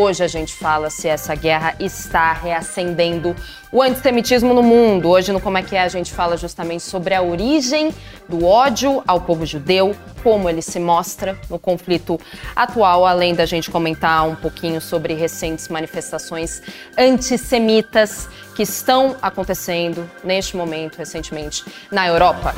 [0.00, 3.34] Hoje a gente fala se essa guerra está reacendendo
[3.72, 5.08] o antissemitismo no mundo.
[5.08, 7.92] Hoje no Como é que é a gente fala justamente sobre a origem
[8.28, 12.16] do ódio ao povo judeu, como ele se mostra no conflito
[12.54, 16.62] atual, além da gente comentar um pouquinho sobre recentes manifestações
[16.96, 22.54] antissemitas que estão acontecendo neste momento recentemente na Europa.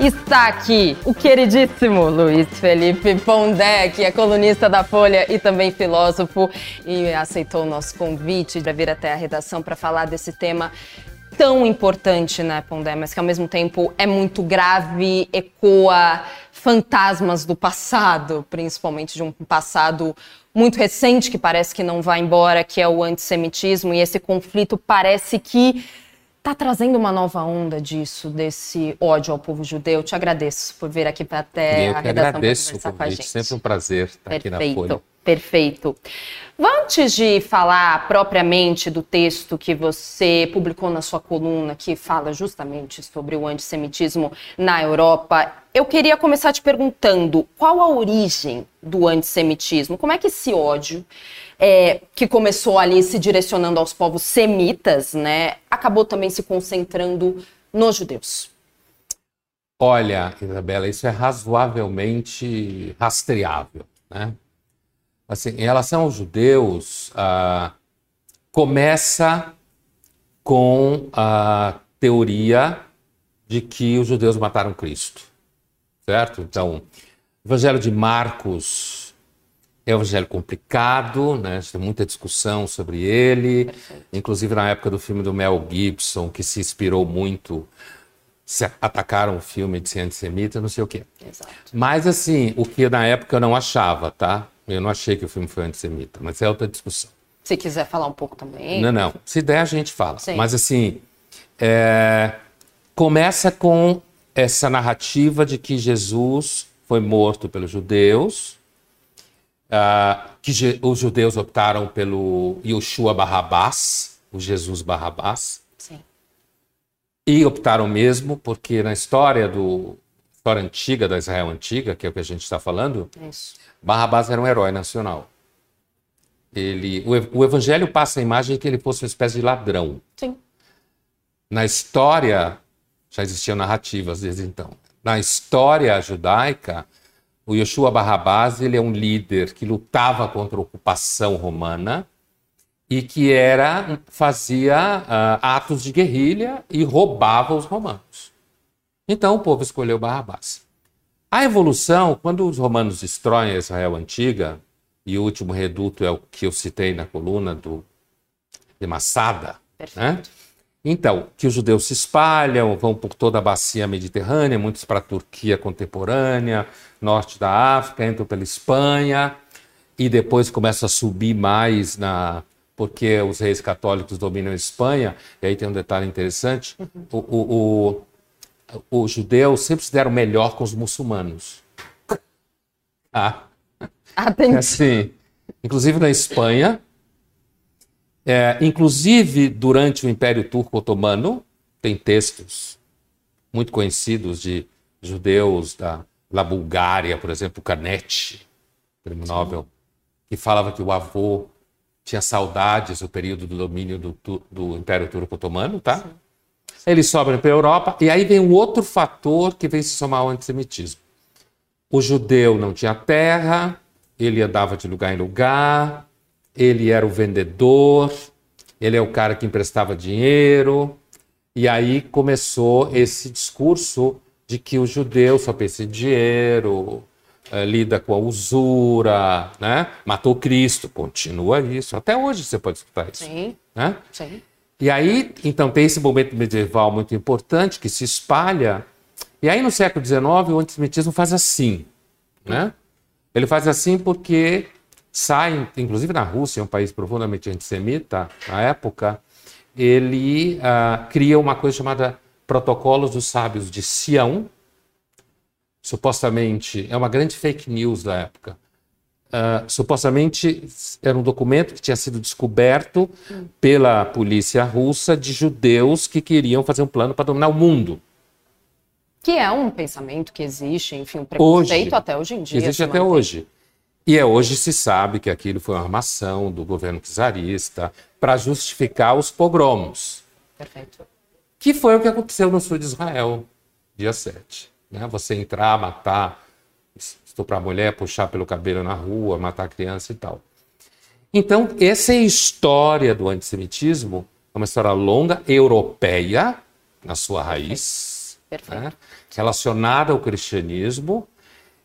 [0.00, 6.48] Está aqui o queridíssimo Luiz Felipe Pondé, que é colunista da Folha e também filósofo,
[6.86, 10.72] e aceitou o nosso convite para vir até a redação para falar desse tema
[11.36, 17.54] tão importante, né, Pondé, mas que ao mesmo tempo é muito grave, ecoa fantasmas do
[17.54, 20.16] passado, principalmente de um passado
[20.54, 24.78] muito recente que parece que não vai embora, que é o antissemitismo, e esse conflito
[24.78, 25.84] parece que
[26.40, 30.02] está trazendo uma nova onda disso, desse ódio ao povo judeu.
[30.02, 33.28] Te agradeço por vir aqui para até Eu a redação agradeço conversar com a gente.
[33.28, 34.54] Sempre um prazer estar Perfeito.
[34.54, 35.02] aqui na Folha.
[35.22, 35.94] Perfeito.
[36.58, 43.02] Antes de falar propriamente do texto que você publicou na sua coluna, que fala justamente
[43.02, 49.98] sobre o antissemitismo na Europa, eu queria começar te perguntando qual a origem do antissemitismo?
[49.98, 51.04] Como é que esse ódio,
[51.60, 57.96] é, que começou ali se direcionando aos povos semitas, né, acabou também se concentrando nos
[57.96, 58.50] judeus?
[59.78, 64.34] Olha, Isabela, isso é razoavelmente rastreável, né?
[65.28, 67.72] Assim, em relação aos judeus, ah,
[68.50, 69.54] começa
[70.42, 72.80] com a teoria
[73.46, 75.22] de que os judeus mataram Cristo,
[76.04, 76.42] certo?
[76.42, 76.82] Então,
[77.44, 78.99] o Evangelho de Marcos
[79.86, 81.60] é um evangelho complicado, né?
[81.70, 84.06] Tem muita discussão sobre ele, Perfeito.
[84.12, 87.66] inclusive na época do filme do Mel Gibson, que se inspirou muito
[88.50, 91.04] se atacaram o filme de ser antissemita, não sei o quê.
[91.24, 91.54] Exato.
[91.72, 94.48] Mas assim, o que na época eu não achava, tá?
[94.66, 97.10] Eu não achei que o filme foi antissemita, mas é outra discussão.
[97.44, 98.82] Se quiser falar um pouco também.
[98.82, 99.14] Não, não.
[99.24, 100.18] Se der, a gente fala.
[100.18, 100.34] Sim.
[100.34, 101.00] Mas assim,
[101.60, 102.34] é...
[102.92, 104.02] começa com
[104.34, 108.58] essa narrativa de que Jesus foi morto pelos judeus,
[109.70, 115.62] uh, que os judeus optaram pelo Yeshua Barrabás, o Jesus Barrabás.
[115.78, 116.00] Sim.
[117.26, 119.96] E optaram mesmo porque na história do
[120.34, 123.56] história antiga da Israel antiga, que é o que a gente está falando, Isso.
[123.82, 125.28] Barrabás era um herói nacional.
[126.54, 130.00] Ele, o, o evangelho passa a imagem de que ele fosse uma espécie de ladrão.
[130.16, 130.36] Sim.
[131.50, 132.58] Na história,
[133.10, 134.70] já existiam narrativas desde então.
[135.04, 136.86] Na história judaica,
[137.50, 142.06] o Yeshua Barrabás ele é um líder que lutava contra a ocupação romana
[142.88, 148.30] e que era fazia uh, atos de guerrilha e roubava os romanos.
[149.08, 150.64] Então o povo escolheu Barrabás.
[151.28, 154.60] A evolução, quando os romanos destroem Israel antiga,
[155.04, 157.84] e o último reduto é o que eu citei na coluna do,
[158.78, 159.56] de Massada,
[159.96, 160.22] né?
[160.84, 165.02] Então, que os judeus se espalham, vão por toda a bacia mediterrânea, muitos para a
[165.02, 166.66] Turquia contemporânea,
[167.00, 169.36] norte da África, entram pela Espanha
[169.98, 172.42] e depois começam a subir mais na
[172.76, 175.14] porque os reis católicos dominam a Espanha.
[175.42, 176.76] E aí tem um detalhe interessante:
[177.12, 178.02] o, o, o
[178.90, 181.62] os judeus sempre se deram melhor com os muçulmanos.
[183.12, 183.42] Ah.
[184.14, 184.58] Atenção.
[184.58, 185.10] Assim,
[185.62, 186.80] inclusive na Espanha,
[188.24, 191.44] é, inclusive durante o Império Turco Otomano,
[191.80, 192.78] tem textos
[193.52, 194.66] muito conhecidos de
[195.02, 198.46] judeus da, da Bulgária, por exemplo, Canetti,
[199.02, 199.32] prêmio Sim.
[199.32, 199.66] Nobel,
[200.28, 201.46] que falava que o avô
[202.04, 205.98] tinha saudades do período do domínio do, do Império Turco Otomano, tá?
[205.98, 206.10] Sim
[206.86, 210.20] eles sobem para a Europa, e aí vem um outro fator que vem se somar
[210.20, 211.00] ao antissemitismo.
[211.90, 213.80] O judeu não tinha terra,
[214.18, 216.08] ele andava de lugar em lugar,
[216.56, 218.12] ele era o vendedor,
[218.80, 220.96] ele é o cara que emprestava dinheiro,
[221.54, 224.16] e aí começou esse discurso
[224.50, 227.04] de que o judeu só pensa em dinheiro,
[227.52, 229.86] é, lida com a usura, né?
[230.04, 231.96] matou Cristo, continua isso.
[231.96, 233.22] Até hoje você pode escutar isso.
[233.22, 233.96] Sim, né?
[234.10, 234.42] sim.
[234.80, 238.84] E aí, então, tem esse momento medieval muito importante que se espalha.
[239.40, 241.84] E aí, no século XIX, o antissemitismo faz assim,
[242.44, 242.72] né?
[243.32, 244.66] Ele faz assim porque
[245.12, 249.20] sai, inclusive na Rússia, um país profundamente antissemita, na época,
[249.76, 252.18] ele uh, cria uma coisa chamada
[252.50, 254.50] Protocolos dos Sábios de Sião.
[255.80, 258.58] Supostamente, é uma grande fake news da época,
[259.28, 260.68] uh, supostamente
[261.00, 263.08] era um documento que tinha sido descoberto
[263.60, 268.02] pela polícia russa de judeus que queriam fazer um plano para dominar o mundo.
[269.22, 272.58] Que é um pensamento que existe, enfim, um preconceito hoje, até hoje em dia.
[272.58, 273.46] Existe até hoje.
[274.04, 279.16] E é hoje se sabe que aquilo foi uma armação do governo czarista para justificar
[279.16, 280.24] os pogromos.
[280.58, 281.09] Perfeito.
[281.60, 283.44] Que foi o que aconteceu no sul de Israel,
[283.96, 284.68] dia 7.
[284.90, 285.06] Né?
[285.06, 286.44] Você entrar, matar,
[287.24, 290.40] estuprar a mulher, puxar pelo cabelo na rua, matar a criança e tal.
[291.32, 296.56] Então, essa é a história do antissemitismo, é uma história longa, europeia,
[297.04, 298.18] na sua raiz.
[298.68, 298.92] Né?
[299.36, 301.26] relacionada ao cristianismo.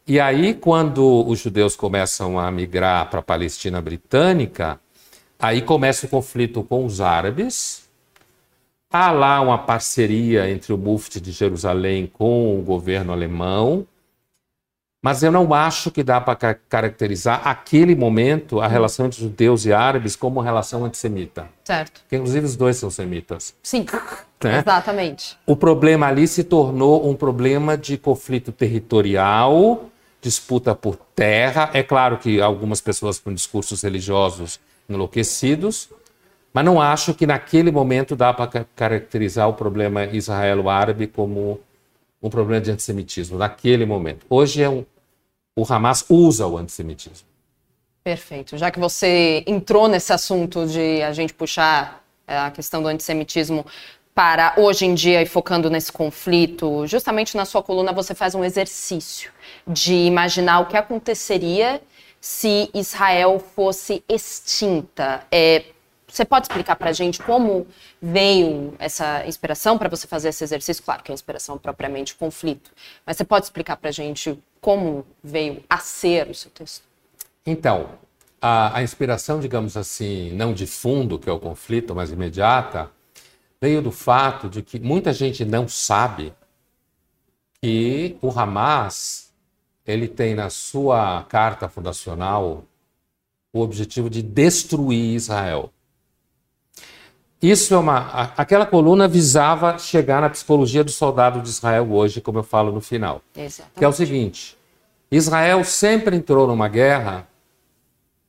[0.07, 4.79] E aí, quando os judeus começam a migrar para a Palestina britânica,
[5.39, 7.84] aí começa o conflito com os árabes,
[8.97, 13.85] Há lá uma parceria entre o Mufti de Jerusalém com o governo alemão,
[15.03, 19.73] mas eu não acho que dá para caracterizar aquele momento a relação entre judeus e
[19.73, 21.49] árabes como uma relação antissemita.
[21.65, 21.99] Certo.
[22.03, 23.53] Porque, inclusive, os dois são semitas.
[23.61, 23.85] Sim,
[24.41, 24.59] né?
[24.59, 25.37] exatamente.
[25.45, 29.89] O problema ali se tornou um problema de conflito territorial,
[30.21, 31.69] disputa por terra.
[31.73, 34.57] É claro que algumas pessoas com discursos religiosos
[34.87, 35.89] enlouquecidos,
[36.55, 41.59] mas não acho que naquele momento dá para caracterizar o problema israelo-árabe como
[42.23, 44.25] um problema de antissemitismo, naquele momento.
[44.29, 44.85] Hoje é um,
[45.53, 47.27] o Hamas usa o antissemitismo.
[48.05, 48.57] Perfeito.
[48.57, 53.65] Já que você entrou nesse assunto de a gente puxar é, a questão do antissemitismo
[54.13, 58.45] para hoje em dia e focando nesse conflito, justamente na sua coluna você faz um
[58.45, 59.29] exercício
[59.67, 61.81] de imaginar o que aconteceria
[62.21, 65.27] se Israel fosse extinta.
[65.29, 65.74] É,
[66.15, 67.67] você pode explicar para a gente como
[68.01, 70.81] veio essa inspiração para você fazer esse exercício?
[70.81, 72.71] Claro que é inspiração propriamente conflito,
[73.05, 76.85] mas você pode explicar para a gente como veio a ser o seu texto?
[77.45, 77.89] Então,
[78.41, 82.89] a, a, inspiração, digamos assim, não de fundo, que é o conflito, mas imediata,
[83.61, 86.33] veio do fato de que muita gente não sabe
[87.61, 89.33] que o Hamas
[89.85, 92.63] ele tem na sua carta fundacional
[93.51, 95.71] o objetivo de destruir Israel.
[97.45, 98.31] Isso é uma.
[98.35, 102.81] Aquela coluna visava chegar na psicologia do soldado de Israel hoje, como eu falo no
[102.81, 103.21] final.
[103.35, 103.77] Exatamente.
[103.77, 104.57] Que é o seguinte:
[105.11, 107.27] Israel sempre entrou numa guerra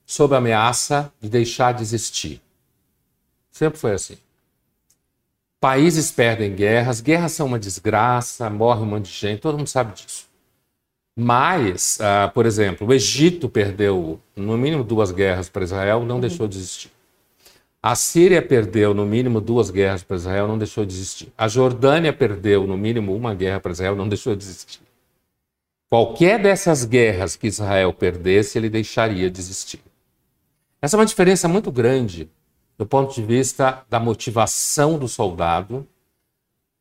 [0.04, 2.42] sob a ameaça de deixar de existir.
[3.50, 4.18] Sempre foi assim.
[5.58, 9.94] Países perdem guerras, guerras são uma desgraça, morre um monte de gente, todo mundo sabe
[9.94, 10.26] disso.
[11.18, 16.20] Mas, uh, por exemplo, o Egito perdeu no mínimo duas guerras para Israel, não uhum.
[16.20, 16.95] deixou de existir.
[17.88, 21.32] A Síria perdeu no mínimo duas guerras para Israel, não deixou de existir.
[21.38, 24.80] A Jordânia perdeu no mínimo uma guerra para Israel, não deixou de existir.
[25.88, 29.80] Qualquer dessas guerras que Israel perdesse, ele deixaria de existir.
[30.82, 32.28] Essa é uma diferença muito grande
[32.76, 35.86] do ponto de vista da motivação do soldado,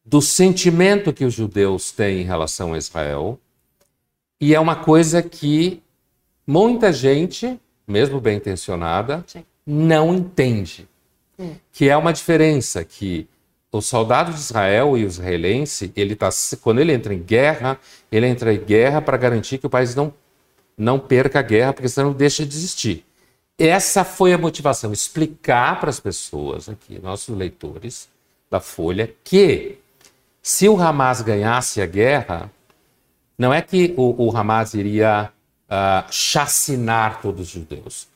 [0.04, 3.40] do sentimento que os judeus têm em relação a Israel,
[4.42, 5.84] e é uma coisa que
[6.48, 9.24] muita gente, mesmo bem intencionada,
[9.63, 10.90] não entende.
[11.72, 13.28] Que é uma diferença que
[13.72, 16.30] o soldado de Israel e o israelense, ele tá,
[16.62, 17.78] quando ele entra em guerra,
[18.12, 20.14] ele entra em guerra para garantir que o país não,
[20.78, 23.06] não perca a guerra, porque senão deixa de existir.
[23.58, 28.08] Essa foi a motivação, explicar para as pessoas aqui, nossos leitores
[28.50, 29.77] da Folha, que
[30.42, 32.51] se o Hamas ganhasse a guerra,
[33.38, 35.32] não é que o, o Hamas iria
[35.70, 38.08] uh, chacinar todos os judeus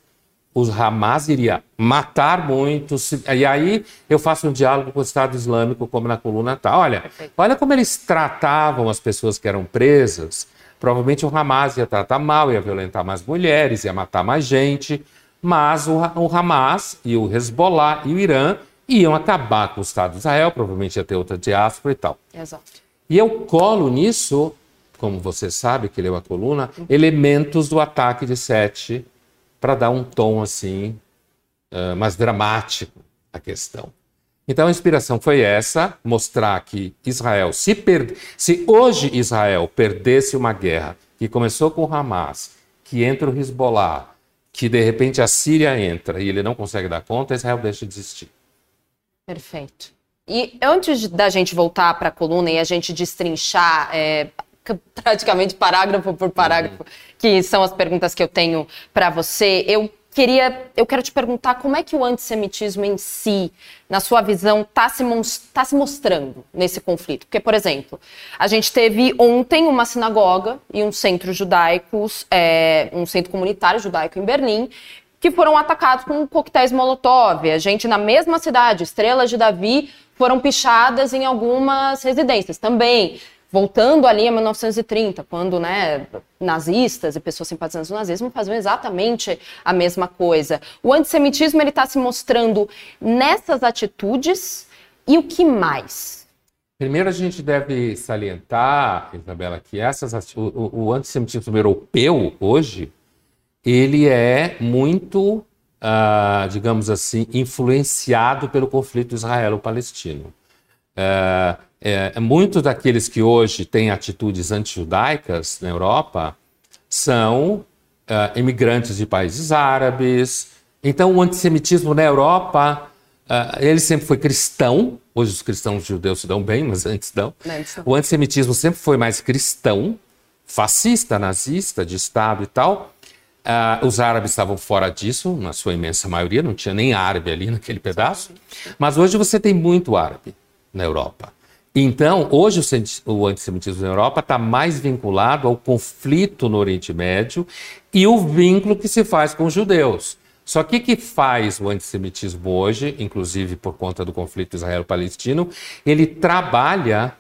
[0.59, 3.11] os Hamas iria matar muitos.
[3.11, 6.77] E aí eu faço um diálogo com o Estado Islâmico, como na coluna tá.
[6.77, 7.05] Olha,
[7.37, 10.47] olha como eles tratavam as pessoas que eram presas.
[10.79, 15.03] Provavelmente o Hamas ia tratar mal, ia violentar mais mulheres, ia matar mais gente.
[15.41, 20.13] Mas o, o Hamas e o Hezbollah e o Irã iam acabar com o Estado
[20.13, 22.17] de Israel, provavelmente ia ter outra diáspora e tal.
[22.33, 22.63] Exato.
[23.09, 24.53] E eu colo nisso,
[24.97, 29.05] como você sabe que leu a coluna, elementos do ataque de 7
[29.59, 30.99] para dar um tom assim
[31.73, 32.99] uh, mais dramático
[33.31, 33.91] à questão.
[34.47, 38.17] Então a inspiração foi essa, mostrar que Israel, se, per...
[38.35, 42.51] se hoje Israel perdesse uma guerra que começou com Hamas,
[42.83, 44.09] que entra o Hezbollah,
[44.51, 47.93] que de repente a Síria entra e ele não consegue dar conta, Israel deixa de
[47.93, 48.29] existir.
[49.27, 49.93] Perfeito.
[50.27, 54.29] E antes da gente voltar para a coluna e a gente destrinchar é,
[55.03, 56.89] praticamente parágrafo por parágrafo, uhum.
[57.17, 59.63] que são as perguntas que eu tenho para você.
[59.67, 63.51] Eu queria, eu quero te perguntar como é que o antissemitismo em si,
[63.89, 65.03] na sua visão, está se,
[65.53, 67.25] tá se mostrando nesse conflito.
[67.25, 67.99] Porque, por exemplo,
[68.37, 74.19] a gente teve ontem uma sinagoga e um centro judaico, é, um centro comunitário judaico
[74.19, 74.69] em Berlim,
[75.19, 77.49] que foram atacados com coquetéis Molotov.
[77.49, 83.19] A gente, na mesma cidade, Estrelas de Davi, foram pichadas em algumas residências também
[83.51, 86.05] voltando ali a 1930, quando né,
[86.39, 90.61] nazistas e pessoas simpatizantes do nazismo faziam exatamente a mesma coisa.
[90.83, 92.69] O antissemitismo está se mostrando
[93.01, 94.67] nessas atitudes
[95.07, 96.27] e o que mais?
[96.77, 102.89] Primeiro a gente deve salientar, Isabela, que essas, o, o antissemitismo europeu hoje,
[103.65, 110.33] ele é muito, uh, digamos assim, influenciado pelo conflito israelo-palestino.
[110.95, 116.35] Uh, é, muitos daqueles que hoje têm atitudes anti-judaicas na Europa
[116.89, 117.65] são
[118.09, 120.49] uh, imigrantes de países árabes.
[120.83, 122.89] Então, o antissemitismo na Europa,
[123.29, 124.99] uh, ele sempre foi cristão.
[125.13, 127.33] Hoje os cristãos judeus se dão bem, mas antes não.
[127.85, 129.97] O antissemitismo sempre foi mais cristão,
[130.45, 132.93] fascista, nazista, de Estado e tal.
[133.39, 137.49] Uh, os árabes estavam fora disso, na sua imensa maioria, não tinha nem árabe ali
[137.49, 138.31] naquele pedaço.
[138.77, 140.35] Mas hoje você tem muito árabe
[140.73, 141.31] na Europa.
[141.73, 142.61] Então, hoje
[143.05, 147.45] o antissemitismo na Europa está mais vinculado ao conflito no Oriente Médio
[147.93, 150.17] e o vínculo que se faz com os judeus.
[150.43, 155.47] Só que o que faz o antissemitismo hoje, inclusive por conta do conflito israelo-palestino,
[155.85, 157.13] ele trabalha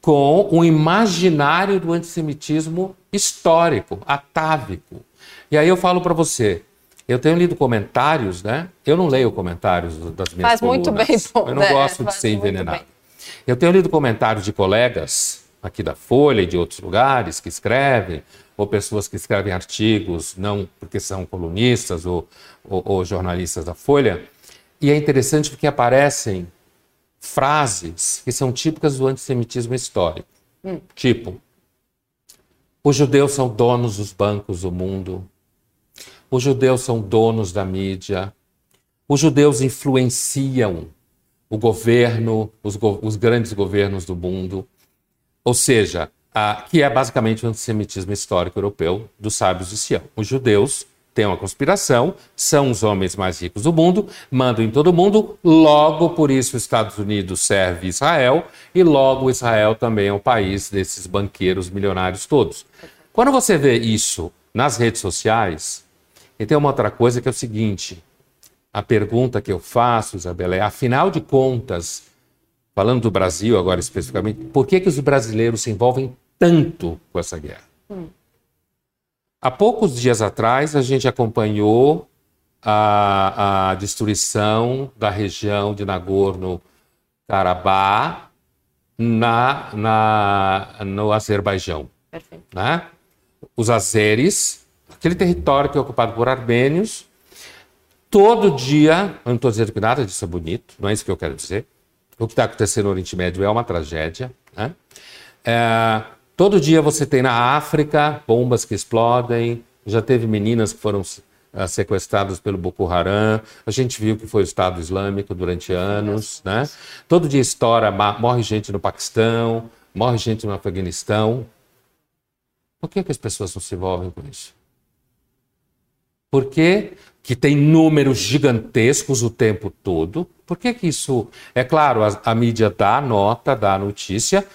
[0.00, 4.96] com o imaginário do antissemitismo histórico, atávico.
[5.50, 6.62] E aí eu falo para você,
[7.06, 8.68] eu tenho lido comentários, né?
[8.84, 10.86] Eu não leio comentários das minhas Faz colunas.
[10.88, 11.72] muito bem, pô, Eu não né?
[11.72, 12.78] gosto de ser envenenado.
[12.78, 12.93] Bem.
[13.46, 18.22] Eu tenho lido comentários de colegas aqui da Folha e de outros lugares que escrevem,
[18.56, 22.28] ou pessoas que escrevem artigos, não porque são colunistas ou,
[22.68, 24.28] ou, ou jornalistas da Folha,
[24.80, 26.46] e é interessante porque aparecem
[27.18, 30.28] frases que são típicas do antissemitismo histórico.
[30.62, 30.80] Hum.
[30.94, 31.40] Tipo,
[32.82, 35.26] os judeus são donos dos bancos do mundo,
[36.30, 38.32] os judeus são donos da mídia,
[39.08, 40.88] os judeus influenciam
[41.48, 44.66] o governo, os, go os grandes governos do mundo.
[45.44, 46.10] Ou seja,
[46.70, 50.02] que é basicamente o antissemitismo histórico europeu dos sábios de Sião.
[50.16, 54.92] Os judeus têm uma conspiração, são os homens mais ricos do mundo, mandam em todo
[54.92, 60.18] mundo, logo por isso os Estados Unidos serve Israel e logo Israel também é o
[60.18, 62.66] país desses banqueiros milionários todos.
[63.12, 65.84] Quando você vê isso nas redes sociais,
[66.36, 68.02] e tem uma outra coisa que é o seguinte:
[68.74, 72.08] a pergunta que eu faço, Isabela, é: afinal de contas,
[72.74, 77.38] falando do Brasil agora especificamente, por que, que os brasileiros se envolvem tanto com essa
[77.38, 77.62] guerra?
[77.88, 78.08] Hum.
[79.40, 82.08] Há poucos dias atrás, a gente acompanhou
[82.60, 88.24] a, a destruição da região de Nagorno-Karabakh
[88.98, 91.88] na, na, no Azerbaijão.
[92.10, 92.44] Perfeito.
[92.52, 92.88] Né?
[93.56, 97.06] Os azeres, aquele território que é ocupado por armênios,
[98.14, 101.10] todo dia, eu não estou dizendo que nada disso é bonito, não é isso que
[101.10, 101.66] eu quero dizer.
[102.16, 104.30] O que está acontecendo no Oriente Médio é uma tragédia.
[104.56, 104.72] Né?
[105.44, 106.00] É,
[106.36, 111.66] todo dia você tem na África bombas que explodem, já teve meninas que foram uh,
[111.66, 116.40] sequestradas pelo Boko Haram, a gente viu que foi o Estado Islâmico durante anos.
[116.44, 116.68] Né?
[117.08, 121.44] Todo dia estoura, morre gente no Paquistão, morre gente no Afeganistão.
[122.80, 124.54] Por que, que as pessoas não se envolvem com isso?
[126.30, 126.94] Por que
[127.24, 130.28] que tem números gigantescos o tempo todo.
[130.46, 131.26] Por que, que isso.
[131.54, 134.46] É claro, a, a mídia dá nota, dá notícia,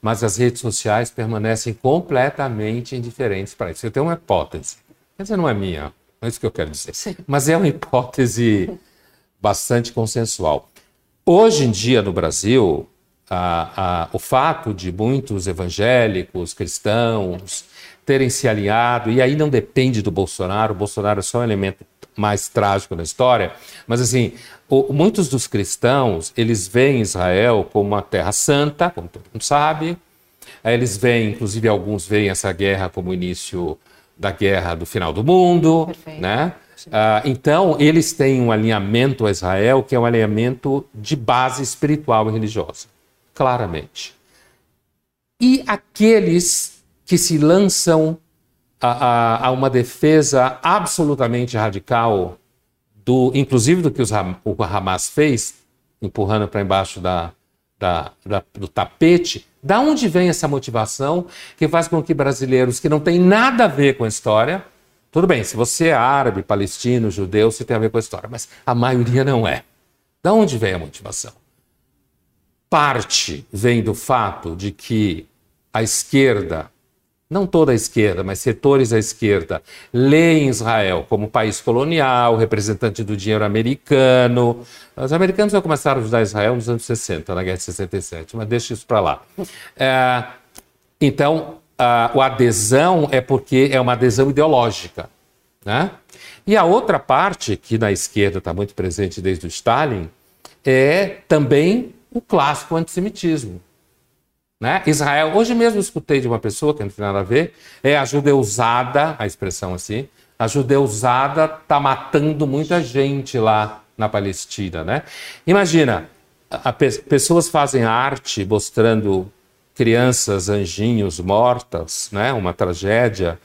[0.00, 3.86] mas as redes sociais permanecem completamente indiferentes para isso.
[3.86, 4.76] Eu tenho uma hipótese.
[5.16, 5.84] Quer dizer, não é minha,
[6.20, 6.94] não é isso que eu quero dizer.
[6.94, 7.16] Sim.
[7.26, 8.78] Mas é uma hipótese
[9.40, 10.68] bastante consensual.
[11.24, 12.86] Hoje em dia, no Brasil,
[13.30, 17.64] a, a, o fato de muitos evangélicos, cristãos,
[18.04, 21.86] terem se alinhado, e aí não depende do Bolsonaro, o Bolsonaro é só um elemento
[22.18, 23.52] mais trágico na história,
[23.86, 24.32] mas assim,
[24.68, 29.96] o, muitos dos cristãos, eles veem Israel como uma terra santa, como todo mundo sabe,
[30.64, 33.78] eles veem, inclusive alguns veem essa guerra como o início
[34.16, 36.20] da guerra do final do mundo, Perfeito.
[36.20, 36.52] né?
[36.92, 42.28] Ah, então, eles têm um alinhamento a Israel que é um alinhamento de base espiritual
[42.28, 42.86] e religiosa,
[43.34, 44.14] claramente.
[45.40, 48.18] E aqueles que se lançam
[48.80, 52.38] a, a, a uma defesa absolutamente radical,
[53.04, 54.10] do, inclusive do que os,
[54.44, 55.54] o Hamas fez,
[56.00, 57.32] empurrando para embaixo da,
[57.78, 62.88] da, da, do tapete, da onde vem essa motivação que faz com que brasileiros que
[62.88, 64.64] não têm nada a ver com a história
[65.10, 68.28] Tudo bem, se você é árabe, palestino, judeu, você tem a ver com a história,
[68.30, 69.64] mas a maioria não é.
[70.22, 71.32] Da onde vem a motivação?
[72.68, 75.26] Parte vem do fato de que
[75.72, 76.70] a esquerda,
[77.30, 83.16] não toda a esquerda, mas setores da esquerda, leem Israel como país colonial, representante do
[83.16, 84.64] dinheiro americano.
[84.96, 88.48] Os americanos já começaram a ajudar Israel nos anos 60, na guerra de 67, mas
[88.48, 89.22] deixa isso para lá.
[89.76, 90.24] É,
[91.00, 95.10] então, a, a adesão é porque é uma adesão ideológica.
[95.64, 95.90] Né?
[96.46, 100.08] E a outra parte, que na esquerda está muito presente desde o Stalin,
[100.64, 103.60] é também o clássico antissemitismo.
[104.60, 104.82] Né?
[104.86, 108.04] Israel, hoje mesmo escutei de uma pessoa que não tem nada a ver, é a
[108.04, 114.82] judeusada, a expressão assim, a judeusada está matando muita gente lá na Palestina.
[114.82, 115.02] Né?
[115.46, 116.08] Imagina,
[116.50, 119.30] a, pessoas fazem arte mostrando
[119.76, 122.32] crianças, anjinhos mortas, né?
[122.32, 123.38] uma tragédia,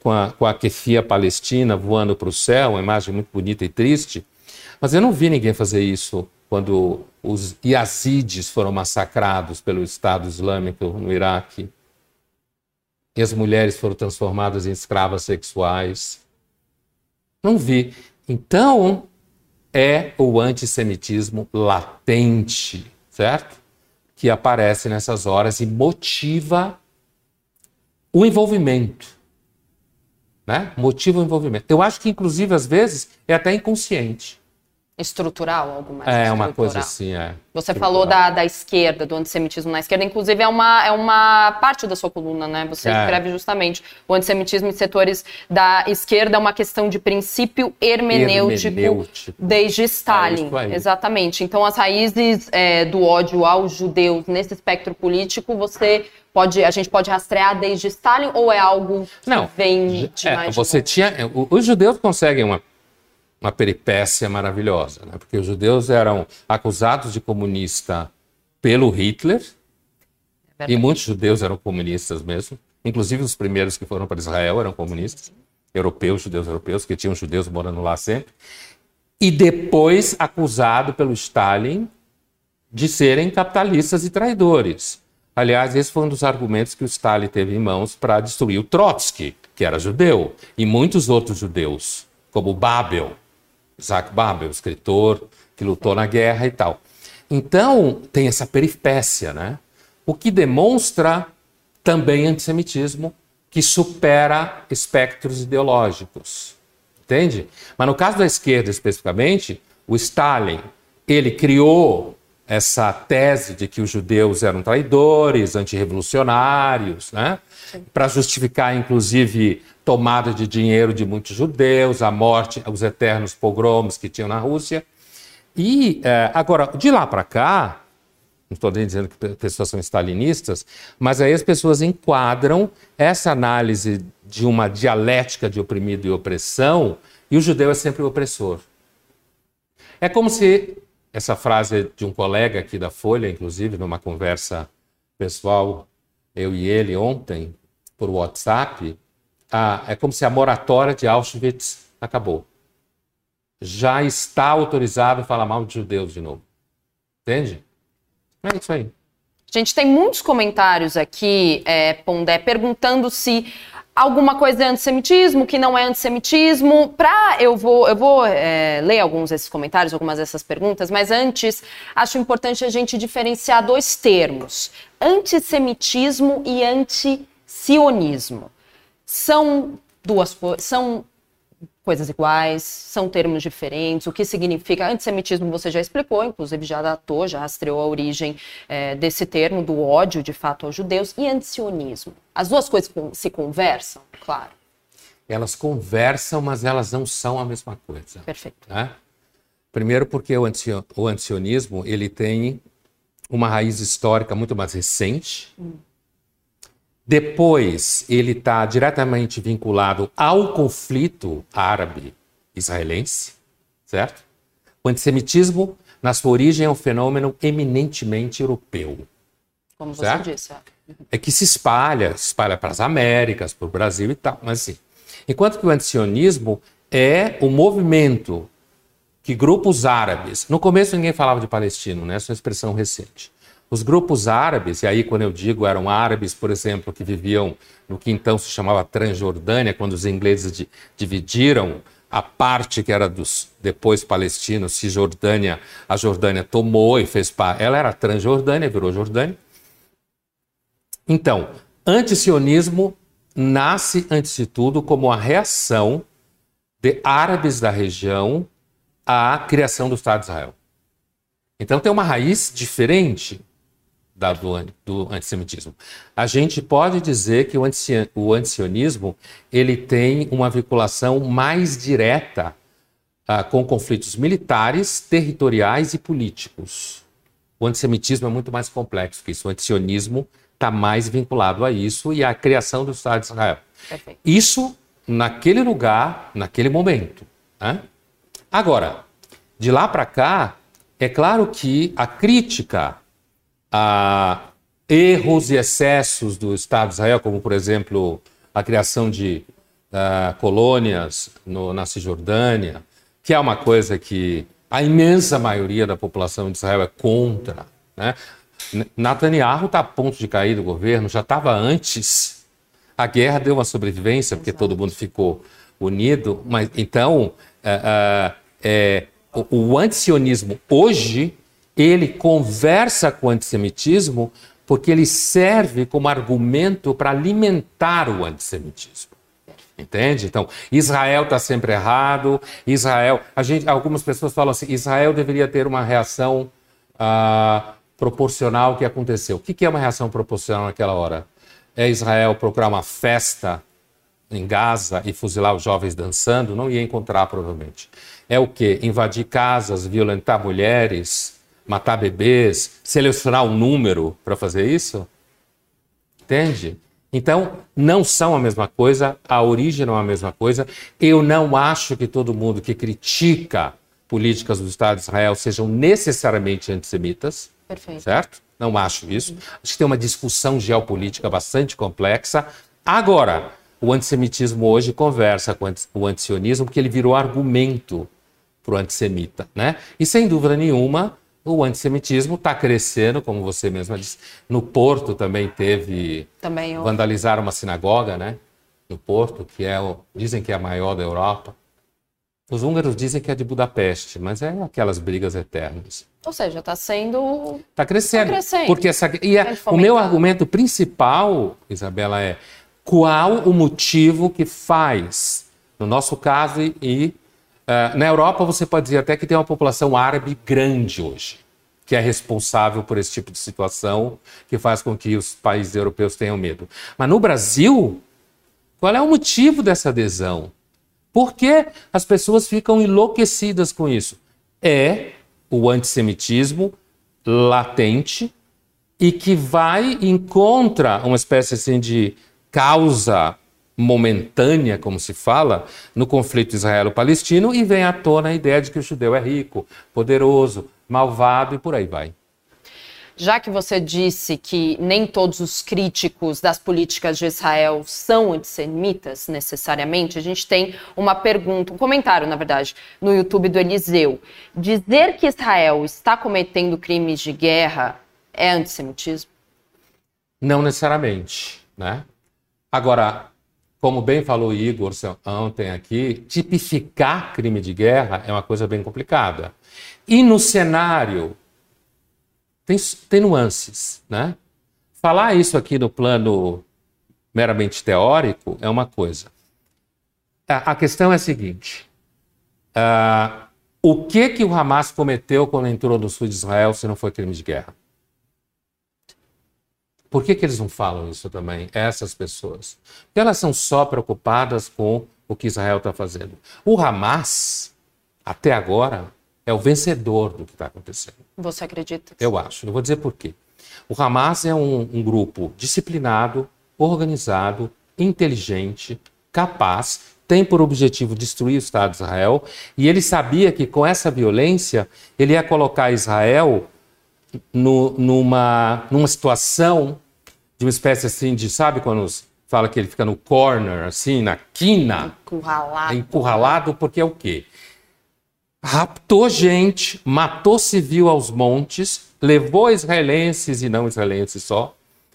[0.00, 3.68] com a, com a kefia palestina voando para o céu, uma imagem muito bonita e
[3.68, 4.24] triste.
[4.80, 10.86] Mas eu não vi ninguém fazer isso quando os Yazidis foram massacrados pelo Estado Islâmico
[10.86, 11.68] no Iraque.
[13.16, 16.20] E as mulheres foram transformadas em escravas sexuais.
[17.42, 17.94] Não vi.
[18.28, 19.04] Então,
[19.72, 23.64] é o antissemitismo latente, certo?
[24.16, 26.78] que aparece nessas horas e motiva
[28.12, 29.06] o envolvimento.
[30.46, 30.72] Né?
[30.76, 31.66] Motiva o envolvimento.
[31.68, 34.40] Eu acho que, inclusive, às vezes, é até inconsciente
[34.96, 37.34] estrutural, algo mais É, uma coisa assim, é.
[37.52, 37.92] Você estrutural.
[37.92, 41.96] falou da, da esquerda, do antissemitismo na esquerda, inclusive é uma, é uma parte da
[41.96, 42.64] sua coluna, né?
[42.68, 43.00] Você é.
[43.00, 49.36] escreve justamente o antissemitismo em setores da esquerda é uma questão de princípio hermenêutico, hermenêutico.
[49.36, 50.50] desde Stalin.
[50.70, 51.42] É Exatamente.
[51.42, 56.88] Então, as raízes é, do ódio aos judeus nesse espectro político, você pode, a gente
[56.88, 61.12] pode rastrear desde Stalin ou é algo que Não, vem de é, mais Você tinha,
[61.50, 62.62] os judeus conseguem uma
[63.44, 65.12] uma peripécia maravilhosa, né?
[65.18, 68.10] porque os judeus eram acusados de comunista
[68.62, 69.44] pelo Hitler,
[70.58, 74.72] é e muitos judeus eram comunistas mesmo, inclusive os primeiros que foram para Israel eram
[74.72, 75.30] comunistas,
[75.74, 78.32] europeus, judeus europeus, que tinham judeus morando lá sempre,
[79.20, 81.86] e depois acusado pelo Stalin
[82.72, 85.02] de serem capitalistas e traidores.
[85.36, 88.64] Aliás, esse foi um dos argumentos que o Stalin teve em mãos para destruir o
[88.64, 93.14] Trotsky, que era judeu, e muitos outros judeus, como Babel,
[93.78, 96.80] Isaac Babel, escritor que lutou na guerra e tal.
[97.30, 99.58] Então, tem essa peripécia, né?
[100.04, 101.26] O que demonstra
[101.82, 103.14] também antissemitismo
[103.50, 106.54] que supera espectros ideológicos.
[107.04, 107.46] Entende?
[107.76, 110.60] Mas no caso da esquerda especificamente, o Stalin,
[111.06, 112.13] ele criou
[112.46, 117.38] essa tese de que os judeus eram traidores, antirrevolucionários, né?
[117.92, 124.08] Para justificar, inclusive, tomada de dinheiro de muitos judeus, a morte, os eternos pogroms que
[124.08, 124.84] tinham na Rússia.
[125.56, 127.80] E é, agora, de lá para cá,
[128.50, 130.66] não estou nem dizendo que pessoas são stalinistas,
[130.98, 136.98] mas aí as pessoas enquadram essa análise de uma dialética de oprimido e opressão,
[137.30, 138.60] e o judeu é sempre o opressor.
[140.00, 140.76] É como se
[141.14, 144.68] essa frase de um colega aqui da Folha, inclusive, numa conversa
[145.16, 145.86] pessoal,
[146.34, 147.54] eu e ele ontem,
[147.96, 148.98] por WhatsApp,
[149.48, 152.44] a, é como se a moratória de Auschwitz acabou.
[153.62, 156.42] Já está autorizado falar mal de judeus de novo.
[157.22, 157.64] Entende?
[158.42, 158.90] É isso aí.
[159.52, 163.54] Gente tem muitos comentários aqui, é, Pondé, perguntando se
[163.94, 166.88] alguma coisa é antissemitismo, que não é antissemitismo.
[166.96, 171.62] Pra, eu vou, eu vou é, ler alguns desses comentários, algumas dessas perguntas, mas antes
[171.94, 178.50] acho importante a gente diferenciar dois termos: antissemitismo e antisionismo
[179.06, 181.04] são duas são
[181.84, 187.28] coisas iguais, são termos diferentes, o que significa antissemitismo você já explicou, inclusive já datou,
[187.28, 188.36] já rastreou a origem
[188.68, 192.14] é, desse termo, do ódio de fato aos judeus, e antisionismo.
[192.34, 194.50] As duas coisas se conversam, claro.
[195.28, 198.20] Elas conversam, mas elas não são a mesma coisa.
[198.20, 198.68] Perfeito.
[198.68, 198.90] Né?
[199.70, 202.60] Primeiro porque o, antisionismo ele tem
[203.28, 205.72] uma raiz histórica muito mais recente, hum
[207.06, 213.34] depois, ele está diretamente vinculado ao conflito árabe-israelense,
[213.84, 214.24] certo?
[214.82, 219.06] O antissemitismo, na sua origem, é um fenômeno eminentemente europeu.
[219.76, 220.24] Como certo?
[220.24, 220.52] você disse.
[220.52, 220.56] É.
[221.12, 224.62] é que se espalha, se espalha para as Américas, para o Brasil e tal, mas
[224.62, 224.78] assim.
[225.28, 228.48] Enquanto que o antisionismo é o movimento
[229.22, 232.16] que grupos árabes, no começo ninguém falava de palestino, né?
[232.16, 233.32] Essa é uma expressão recente.
[233.74, 237.56] Os grupos árabes, e aí quando eu digo eram árabes, por exemplo, que viviam
[237.88, 240.64] no que então se chamava Transjordânia, quando os ingleses
[240.96, 245.58] dividiram a parte que era dos depois palestinos, Cisjordânia,
[245.88, 247.64] a Jordânia tomou e fez parte.
[247.64, 249.36] Ela era Transjordânia, virou Jordânia.
[251.08, 251.48] Então,
[251.84, 252.96] antisionismo
[253.34, 256.04] nasce, antes de tudo, como a reação
[256.80, 258.46] de árabes da região
[259.04, 260.54] à criação do Estado de Israel.
[261.58, 263.44] Então tem uma raiz diferente
[264.14, 265.74] da, do, do antissemitismo.
[266.16, 269.16] A gente pode dizer que o, anti, o antisionismo
[269.52, 272.54] ele tem uma vinculação mais direta
[273.28, 277.02] uh, com conflitos militares, territoriais e políticos.
[277.58, 279.48] O antissemitismo é muito mais complexo que isso.
[279.48, 283.58] O antisionismo está mais vinculado a isso e à criação do Estado de Israel.
[283.88, 284.20] Perfeito.
[284.24, 287.26] Isso naquele lugar, naquele momento.
[287.60, 287.82] Né?
[288.50, 289.04] Agora,
[289.58, 290.56] de lá para cá,
[290.98, 292.98] é claro que a crítica
[293.76, 294.50] a
[294.88, 298.22] erros e excessos do Estado de Israel, como, por exemplo,
[298.54, 299.44] a criação de
[299.92, 302.84] uh, colônias no, na Cisjordânia,
[303.20, 307.66] que é uma coisa que a imensa maioria da população de Israel é contra.
[307.96, 308.14] Né?
[308.96, 312.44] Netanyahu está a ponto de cair do governo, já estava antes.
[312.96, 314.68] A guerra deu uma sobrevivência, porque Exato.
[314.68, 315.42] todo mundo ficou
[315.80, 316.40] unido.
[316.46, 321.34] Mas então, uh, uh, é, o, o antisionismo hoje
[321.76, 324.32] ele conversa com o antissemitismo
[324.66, 329.12] porque ele serve como argumento para alimentar o antissemitismo.
[329.76, 330.26] Entende?
[330.26, 332.40] Então, Israel está sempre errado.
[332.66, 336.48] Israel, a gente, algumas pessoas falam assim: Israel deveria ter uma reação
[336.98, 339.36] ah, proporcional ao que aconteceu.
[339.36, 341.26] O que, que é uma reação proporcional naquela hora?
[341.76, 343.60] É Israel procurar uma festa
[344.30, 346.54] em Gaza e fuzilar os jovens dançando?
[346.54, 347.90] Não ia encontrar, provavelmente.
[348.28, 348.78] É o que?
[348.80, 351.33] Invadir casas, violentar mulheres,
[351.66, 355.06] matar bebês, selecionar um número para fazer isso?
[356.22, 356.76] Entende?
[357.12, 360.66] Então, não são a mesma coisa, a origem não é a mesma coisa.
[360.98, 363.74] Eu não acho que todo mundo que critica
[364.08, 367.50] políticas do Estado de Israel sejam necessariamente antissemitas.
[367.68, 368.02] Perfeito.
[368.02, 368.42] Certo?
[368.58, 369.36] Não acho isso.
[369.62, 372.46] Acho que tem uma discussão geopolítica bastante complexa.
[372.84, 378.08] Agora, o antissemitismo hoje conversa com o antisionismo porque ele virou argumento
[378.62, 379.48] para o antissemita.
[379.54, 379.76] Né?
[380.00, 384.18] E sem dúvida nenhuma, o antissemitismo está crescendo, como você mesma disse.
[384.48, 386.26] No Porto também teve.
[386.40, 386.82] Também eu...
[386.82, 388.36] vandalizar uma sinagoga, né?
[388.88, 391.54] No Porto, que é o, dizem que é a maior da Europa.
[392.50, 396.06] Os húngaros dizem que é de Budapeste, mas é aquelas brigas eternas.
[396.24, 397.60] Ou seja, está sendo.
[397.70, 398.26] Está crescendo.
[398.26, 398.66] Tá crescendo.
[398.66, 399.10] Porque essa...
[399.22, 399.56] e é...
[399.66, 402.38] o meu argumento principal, Isabela, é
[402.82, 405.46] qual o motivo que faz,
[405.78, 407.14] no nosso caso, e
[407.66, 411.38] Uh, na Europa, você pode dizer até que tem uma população árabe grande hoje,
[411.86, 416.14] que é responsável por esse tipo de situação, que faz com que os países europeus
[416.14, 416.68] tenham medo.
[416.98, 418.02] Mas no Brasil,
[418.78, 420.52] qual é o motivo dessa adesão?
[421.10, 424.18] Por que as pessoas ficam enlouquecidas com isso?
[424.60, 425.12] É
[425.48, 426.74] o antissemitismo
[427.24, 428.34] latente
[429.00, 432.14] e que vai encontra uma espécie assim de
[432.50, 433.36] causa
[433.76, 438.78] momentânea, como se fala, no conflito israelo-palestino e vem à tona a ideia de que
[438.78, 442.12] o judeu é rico, poderoso, malvado e por aí vai.
[443.16, 449.28] Já que você disse que nem todos os críticos das políticas de Israel são antissemitas,
[449.28, 454.20] necessariamente, a gente tem uma pergunta, um comentário, na verdade, no YouTube do Eliseu.
[454.54, 458.00] Dizer que Israel está cometendo crimes de guerra
[458.32, 459.30] é antissemitismo?
[460.40, 462.04] Não necessariamente, né?
[462.72, 463.30] Agora,
[463.84, 464.92] como bem falou o Igor
[465.26, 469.52] ontem aqui, tipificar crime de guerra é uma coisa bem complicada.
[470.08, 471.36] E no cenário,
[472.64, 472.78] tem,
[473.10, 474.36] tem nuances, né?
[475.02, 476.64] Falar isso aqui no plano
[477.34, 479.26] meramente teórico é uma coisa.
[480.48, 481.86] A, questão é a seguinte:
[482.74, 483.46] uh,
[483.82, 487.10] o que que o Hamas cometeu quando entrou no sul de Israel se não foi
[487.10, 487.76] crime de guerra?
[490.14, 492.78] Por que, que eles não falam isso também, essas pessoas?
[493.06, 496.38] Porque elas são só preocupadas com o que Israel está fazendo.
[496.64, 497.74] O Hamas,
[498.24, 499.12] até agora,
[499.44, 501.16] é o vencedor do que está acontecendo.
[501.36, 502.14] Você acredita?
[502.20, 502.64] Eu acho.
[502.64, 503.34] Eu vou dizer por quê.
[503.88, 506.48] O Hamas é um, um grupo disciplinado,
[506.78, 509.00] organizado, inteligente,
[509.32, 512.44] capaz, tem por objetivo destruir o Estado de Israel,
[512.78, 516.70] e ele sabia que com essa violência ele ia colocar Israel
[517.52, 519.98] no, numa, numa situação
[520.58, 522.06] de uma espécie assim de, sabe quando
[522.46, 525.16] fala que ele fica no corner, assim, na quina?
[525.22, 525.92] Encurralado.
[525.92, 527.44] É encurralado porque é o quê?
[528.64, 534.74] raptou gente, matou civil aos montes, levou israelenses e não israelenses só,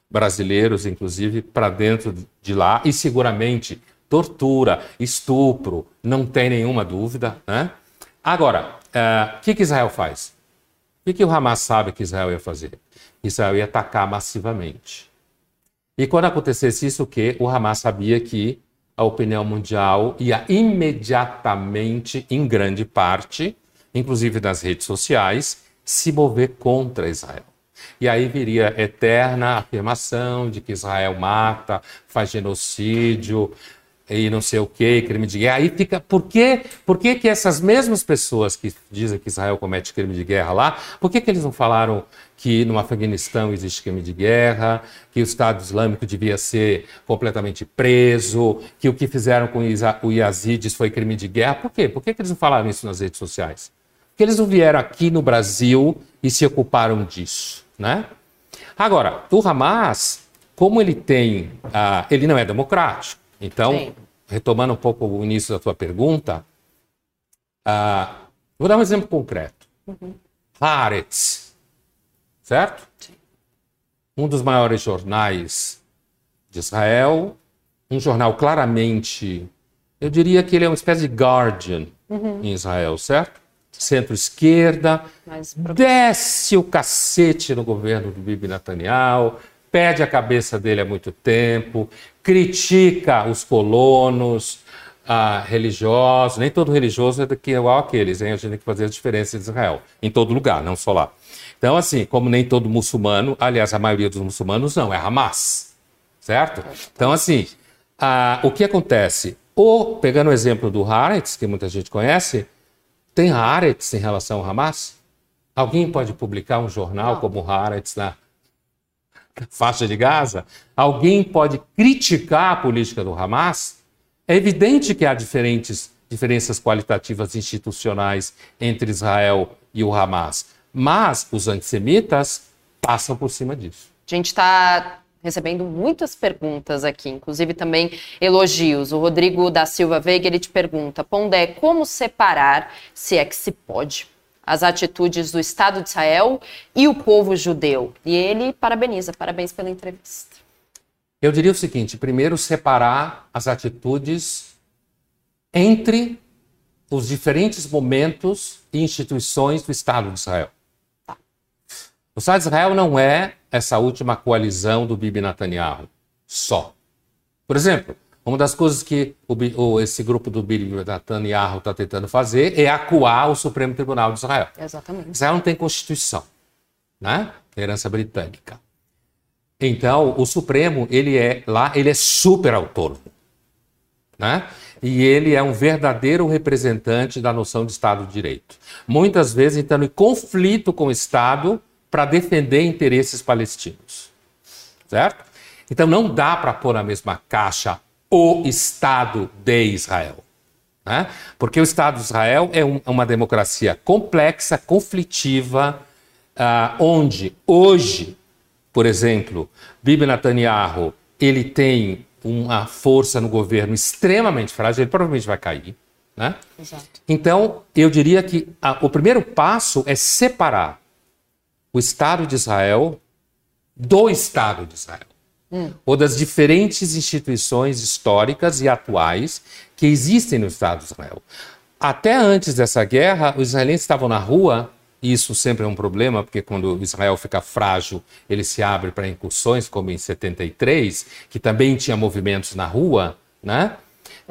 [0.10, 7.38] brasileiros inclusive, para dentro de lá e seguramente tortura, estupro, não tem nenhuma dúvida.
[7.48, 7.72] Né?
[8.24, 10.36] Agora, o uh, que, que Israel faz?
[11.02, 12.74] O que, que o Hamas sabe que Israel ia fazer?
[13.24, 15.09] Israel ia atacar massivamente.
[16.00, 17.36] E quando acontecesse isso, o que?
[17.42, 18.62] O Hamas sabia que
[18.96, 23.54] a opinião mundial ia imediatamente, em grande parte,
[23.94, 27.44] inclusive nas redes sociais, se mover contra Israel.
[28.00, 33.52] E aí viria eterna afirmação de que Israel mata, faz genocídio,
[34.10, 35.58] e não sei o que, crime de guerra.
[35.58, 39.94] Aí fica, por que, por que, que essas mesmas pessoas que dizem que Israel comete
[39.94, 42.06] crime de guerra lá, por que, que eles não falaram
[42.40, 48.62] que no Afeganistão existe crime de guerra, que o Estado Islâmico devia ser completamente preso,
[48.80, 49.60] que o que fizeram com
[50.04, 51.56] o Yazidis foi crime de guerra?
[51.56, 51.90] Por quê?
[51.90, 53.74] Por que, que eles não falaram isso nas redes sociais?
[54.12, 58.06] Porque eles não vieram aqui no Brasil e se ocuparam disso, né?
[58.78, 60.22] Agora, o Hamas,
[60.56, 63.94] como ele tem, uh, ele não é democrático, então, Sim.
[64.30, 66.46] retomando um pouco o início da tua pergunta,
[67.68, 68.16] uh,
[68.58, 69.68] vou dar um exemplo concreto.
[69.86, 70.14] Uhum.
[70.62, 71.49] Haaretz,
[72.50, 72.88] certo?
[72.98, 73.14] Sim.
[74.18, 75.80] Um dos maiores jornais
[76.50, 77.38] de Israel,
[77.92, 79.48] um jornal claramente,
[80.02, 82.40] eu diria que ele é uma espécie de Guardian uhum.
[82.42, 83.40] em Israel, certo?
[83.72, 85.04] Centro-esquerda,
[85.76, 89.36] desce o cacete no governo do Bibi Netanyahu,
[89.72, 91.88] pede a cabeça dele há muito tempo,
[92.24, 94.62] critica os colonos
[95.08, 96.40] ah, religiosos.
[96.40, 98.32] Nem todo religioso é igual aqueles, hein?
[98.32, 101.14] A gente tem que fazer a diferença de Israel, em todo lugar, não só lá.
[101.60, 105.76] Então, assim, como nem todo muçulmano, aliás, a maioria dos muçulmanos não, é Hamas,
[106.18, 106.64] certo?
[106.96, 107.48] Então, assim,
[107.98, 109.38] ah, o que acontece?
[109.54, 112.48] Ou, pegando o exemplo do Haaretz, que muita gente conhece,
[113.14, 114.96] tem Haaretz em relação ao Hamas?
[115.54, 117.22] Alguém pode publicar um jornal não.
[117.22, 118.16] como Haaretz na
[119.50, 120.46] faixa de Gaza,
[120.76, 123.80] alguém pode criticar a política do Hamas,
[124.26, 131.48] é evidente que há diferentes diferenças qualitativas institucionais entre Israel e o Hamas, mas os
[131.48, 132.50] antissemitas
[132.82, 133.90] passam por cima disso.
[134.10, 138.92] A gente está recebendo muitas perguntas aqui, inclusive também elogios.
[138.92, 143.52] O Rodrigo da Silva Veiga ele te pergunta: Pondé, como separar, se é que se
[143.52, 144.08] pode,
[144.46, 146.42] as atitudes do Estado de Israel
[146.76, 147.94] e o povo judeu.
[148.06, 150.38] E ele parabeniza, parabéns pela entrevista.
[151.22, 154.56] Eu diria o seguinte: primeiro, separar as atitudes
[155.54, 156.20] entre
[156.90, 160.50] os diferentes momentos e instituições do Estado de Israel.
[162.20, 165.88] O Estado de Israel não é essa última coalizão do Bibi Netanyahu
[166.28, 166.76] só.
[167.48, 172.60] Por exemplo, uma das coisas que o, esse grupo do Bibi Netanyahu está tentando fazer
[172.60, 174.50] é acuar o Supremo Tribunal de Israel.
[174.60, 175.12] Exatamente.
[175.14, 176.24] Israel não tem constituição,
[177.00, 177.32] né?
[177.56, 178.60] Herança britânica.
[179.58, 183.00] Então, o Supremo, ele é lá, ele é super autônomo,
[184.18, 184.46] né?
[184.84, 188.58] E ele é um verdadeiro representante da noção de Estado de Direito.
[188.86, 194.10] Muitas vezes entrando em conflito com o Estado para defender interesses palestinos.
[194.88, 195.24] Certo?
[195.70, 200.24] Então não dá para pôr na mesma caixa o Estado de Israel.
[200.86, 201.08] Né?
[201.38, 205.80] Porque o Estado de Israel é um, uma democracia complexa, conflitiva,
[206.36, 208.18] uh, onde hoje,
[208.74, 209.50] por exemplo,
[209.84, 215.76] Bibi Netanyahu ele tem uma força no governo extremamente frágil, ele provavelmente vai cair.
[216.16, 216.36] Né?
[217.08, 220.82] Então, eu diria que a, o primeiro passo é separar
[221.72, 223.00] o Estado de Israel
[223.76, 225.08] do Estado de Israel
[225.52, 225.72] hum.
[225.86, 229.42] ou das diferentes instituições históricas e atuais
[229.76, 231.22] que existem no Estado de Israel.
[231.80, 236.42] Até antes dessa guerra, os israelenses estavam na rua, isso sempre é um problema, porque
[236.42, 241.96] quando Israel fica frágil, ele se abre para incursões, como em 73, que também tinha
[241.96, 243.78] movimentos na rua, né?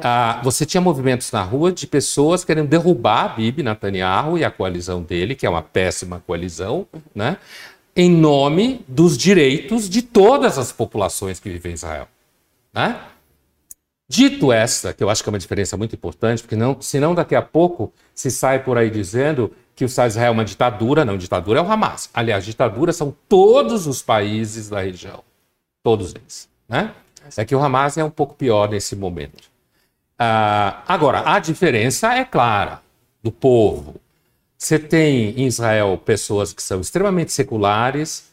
[0.01, 5.01] Ah, você tinha movimentos na rua de pessoas querendo derrubar Bibi Netanyahu e a coalizão
[5.03, 7.37] dele, que é uma péssima coalizão, né?
[7.95, 12.07] em nome dos direitos de todas as populações que vivem em Israel.
[12.73, 12.97] Né?
[14.07, 17.35] Dito esta, que eu acho que é uma diferença muito importante, porque não, senão daqui
[17.35, 21.59] a pouco se sai por aí dizendo que o Israel é uma ditadura, não, ditadura
[21.59, 22.09] é o Hamas.
[22.13, 25.21] Aliás, ditadura são todos os países da região,
[25.83, 26.47] todos eles.
[26.69, 26.93] Né?
[27.35, 29.48] É que o Hamas é um pouco pior nesse momento.
[30.19, 32.81] Ah, agora, a diferença é clara
[33.23, 33.95] do povo.
[34.57, 38.29] Você tem em Israel pessoas que são extremamente seculares,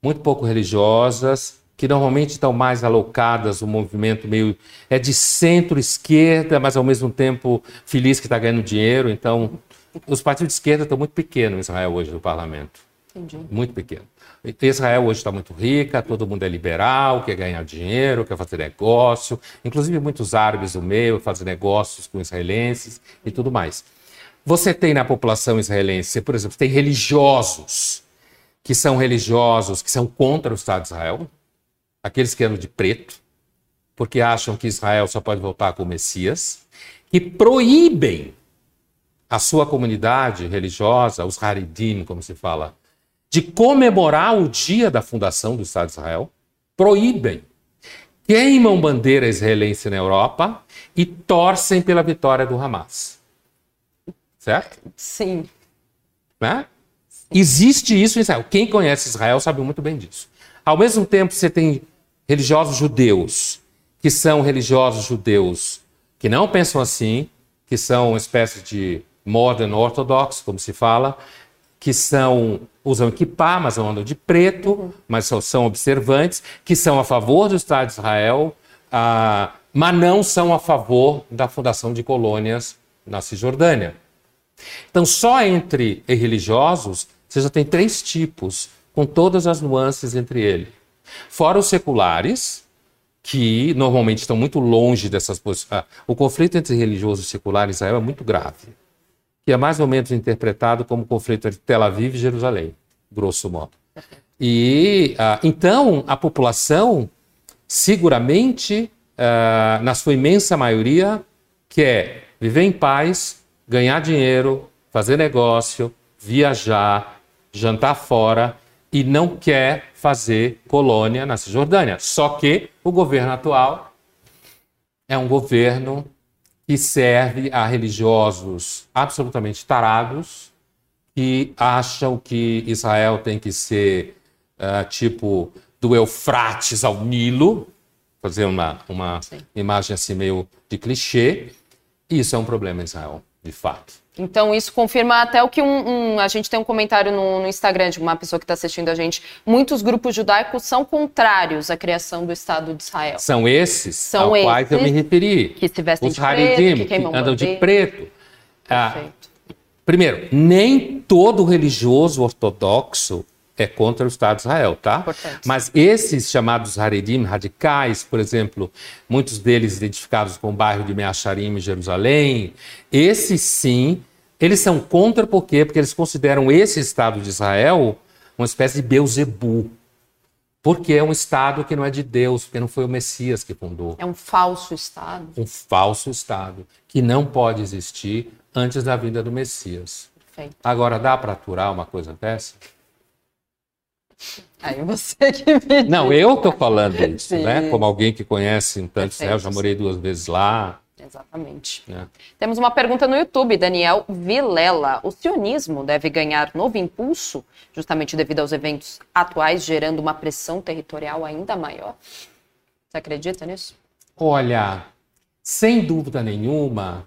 [0.00, 4.56] muito pouco religiosas, que normalmente estão mais alocadas, o movimento meio
[4.88, 9.58] é de centro-esquerda, mas ao mesmo tempo feliz que está ganhando dinheiro, então
[10.06, 12.80] os partidos de esquerda estão muito pequenos em Israel hoje no parlamento.
[13.14, 13.38] Entendi.
[13.50, 14.04] Muito pequeno.
[14.60, 19.40] Israel hoje está muito rica, todo mundo é liberal, quer ganhar dinheiro, quer fazer negócio.
[19.64, 23.84] Inclusive muitos árabes do meio fazem negócios com israelenses e tudo mais.
[24.44, 28.02] Você tem na população israelense, por exemplo, tem religiosos
[28.62, 31.30] que são religiosos que são contra o Estado de Israel,
[32.02, 33.16] aqueles que andam de preto,
[33.96, 36.66] porque acham que Israel só pode voltar com o Messias,
[37.10, 38.34] que proíbem
[39.28, 42.76] a sua comunidade religiosa, os Haridim, como se fala,
[43.34, 46.30] de comemorar o dia da fundação do Estado de Israel,
[46.76, 47.42] proíbem,
[48.28, 50.62] queimam bandeira israelense na Europa
[50.94, 53.18] e torcem pela vitória do Hamas.
[54.38, 54.78] Certo?
[54.94, 55.48] Sim.
[56.40, 56.64] Né?
[57.08, 57.26] Sim.
[57.32, 58.44] Existe isso em Israel.
[58.48, 60.28] Quem conhece Israel sabe muito bem disso.
[60.64, 61.82] Ao mesmo tempo, você tem
[62.28, 63.60] religiosos judeus,
[64.00, 65.80] que são religiosos judeus
[66.20, 67.28] que não pensam assim,
[67.66, 71.18] que são uma espécie de modern orthodox, como se fala,
[71.84, 74.90] que são usam equipar, mas não andam de preto, uhum.
[75.06, 78.56] mas são, são, observantes, que são a favor do Estado de Israel,
[78.90, 83.94] ah, mas não são a favor da fundação de colônias na Cisjordânia.
[84.90, 90.68] Então, só entre religiosos, você já tem três tipos, com todas as nuances entre eles.
[91.28, 92.64] Fora os seculares,
[93.22, 95.70] que normalmente estão muito longe dessas posições.
[95.70, 98.68] Ah, o conflito entre religiosos e seculares em Israel é muito grave
[99.44, 102.74] que é mais ou menos interpretado como conflito entre Tel Aviv e Jerusalém,
[103.10, 103.72] grosso modo.
[104.40, 107.08] E uh, então a população,
[107.68, 111.22] seguramente, uh, na sua imensa maioria,
[111.68, 117.20] quer viver em paz, ganhar dinheiro, fazer negócio, viajar,
[117.52, 118.56] jantar fora
[118.92, 121.98] e não quer fazer colônia na Cisjordânia.
[121.98, 123.92] Só que o governo atual
[125.08, 126.04] é um governo
[126.66, 130.52] que serve a religiosos absolutamente tarados
[131.14, 134.16] que acham que Israel tem que ser
[134.58, 137.68] uh, tipo do Eufrates ao Nilo,
[138.20, 139.20] fazer uma, uma
[139.54, 141.52] imagem assim meio de clichê.
[142.08, 144.03] Isso é um problema em Israel, de fato.
[144.16, 147.48] Então, isso confirma até o que um, um a gente tem um comentário no, no
[147.48, 149.20] Instagram de uma pessoa que está assistindo a gente.
[149.44, 153.18] Muitos grupos judaicos são contrários à criação do Estado de Israel.
[153.18, 155.48] São esses são ao esses quais eu me referi.
[155.48, 158.06] Que se vestem Os de Haridim, preto, que, que andam de preto.
[158.70, 158.96] Ah,
[159.84, 164.98] primeiro, nem todo religioso ortodoxo é contra o Estado de Israel, tá?
[164.98, 165.40] Importante.
[165.46, 168.70] Mas esses chamados Haredim, radicais, por exemplo,
[169.08, 172.54] muitos deles identificados com o bairro de Meacharim, em Jerusalém,
[172.90, 174.02] esses sim,
[174.40, 175.64] eles são contra por quê?
[175.64, 177.98] Porque eles consideram esse Estado de Israel
[178.36, 179.70] uma espécie de Beuzebu.
[180.62, 183.52] Porque é um Estado que não é de Deus, porque não foi o Messias que
[183.52, 183.96] fundou.
[183.98, 185.28] É um falso Estado.
[185.36, 190.08] Um falso Estado, que não pode existir antes da vinda do Messias.
[190.34, 190.56] Perfeito.
[190.64, 192.54] Agora, dá para aturar uma coisa dessa?
[194.62, 197.42] Aí você que me Não, eu estou falando isso, Sim.
[197.42, 197.68] né?
[197.70, 200.80] Como alguém que conhece um tanto Israel, já morei duas vezes lá.
[200.98, 201.84] Exatamente.
[201.90, 202.06] É.
[202.38, 205.00] Temos uma pergunta no YouTube, Daniel Vilela.
[205.02, 211.24] O sionismo deve ganhar novo impulso, justamente devido aos eventos atuais, gerando uma pressão territorial
[211.24, 211.94] ainda maior?
[212.88, 213.76] Você acredita nisso?
[214.16, 214.86] Olha,
[215.42, 217.06] sem dúvida nenhuma,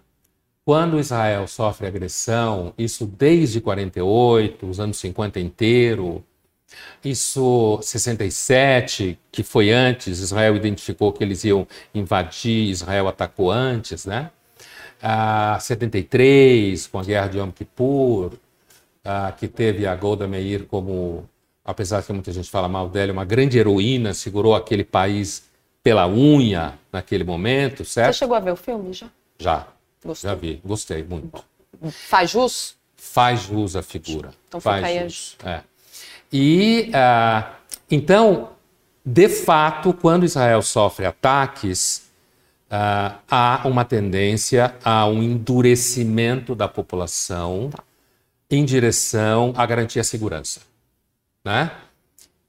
[0.63, 6.23] quando Israel sofre agressão, isso desde 48, os anos 50 inteiro,
[7.03, 14.31] isso, 67, que foi antes, Israel identificou que eles iam invadir, Israel atacou antes, né?
[15.01, 18.33] Ah, 73, com a guerra de Yom Kippur,
[19.03, 21.29] ah, que teve a Golda Meir como,
[21.63, 25.45] apesar que muita gente fala mal dela, uma grande heroína, segurou aquele país
[25.83, 28.13] pela unha naquele momento, certo?
[28.13, 29.07] Você chegou a ver o filme já?
[29.39, 29.67] Já.
[30.03, 30.29] Gostou?
[30.29, 31.43] Já vi, gostei muito.
[31.89, 32.75] Faz jus?
[32.95, 34.33] Faz jus a figura.
[34.47, 35.37] Então Faz fica aí jus.
[35.45, 35.61] É.
[36.31, 37.55] E uh,
[37.89, 38.49] então,
[39.05, 42.07] de fato, quando Israel sofre ataques,
[42.69, 47.69] uh, há uma tendência a um endurecimento da população
[48.49, 50.61] em direção a garantir a segurança,
[51.43, 51.71] né?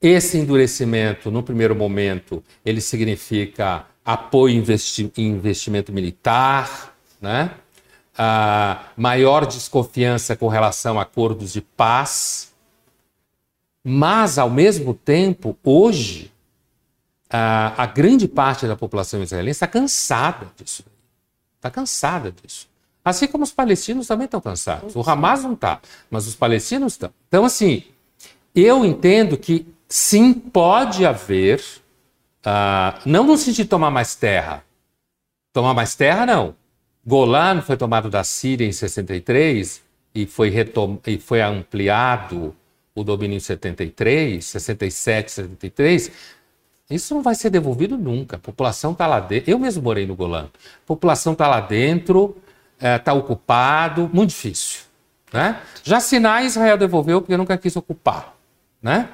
[0.00, 7.50] Esse endurecimento, no primeiro momento, ele significa apoio investi investimento militar, né?
[8.14, 12.47] Uh, maior desconfiança com relação a acordos de paz,
[13.88, 16.30] mas, ao mesmo tempo, hoje,
[17.30, 20.84] a, a grande parte da população israelense está cansada disso.
[21.56, 22.68] Está cansada disso.
[23.02, 24.94] Assim como os palestinos também estão cansados.
[24.94, 27.10] O Hamas não está, mas os palestinos estão.
[27.28, 27.82] Então, assim,
[28.54, 31.64] eu entendo que sim, pode haver,
[32.44, 34.62] uh, não no sentido de tomar mais terra.
[35.50, 36.54] Tomar mais terra, não.
[37.06, 39.82] Golan foi tomado da Síria em 63
[40.14, 40.52] e foi,
[41.06, 42.54] e foi ampliado
[43.00, 46.10] o domínio em 73, 67, 73,
[46.90, 48.36] isso não vai ser devolvido nunca.
[48.36, 49.50] A população está lá dentro.
[49.50, 50.44] Eu mesmo morei no Golã.
[50.44, 52.36] A população está lá dentro,
[52.80, 54.80] está é, ocupado, muito difícil.
[55.32, 55.60] Né?
[55.82, 58.34] Já Sinai, Israel devolveu porque nunca quis ocupar.
[58.82, 59.08] Né?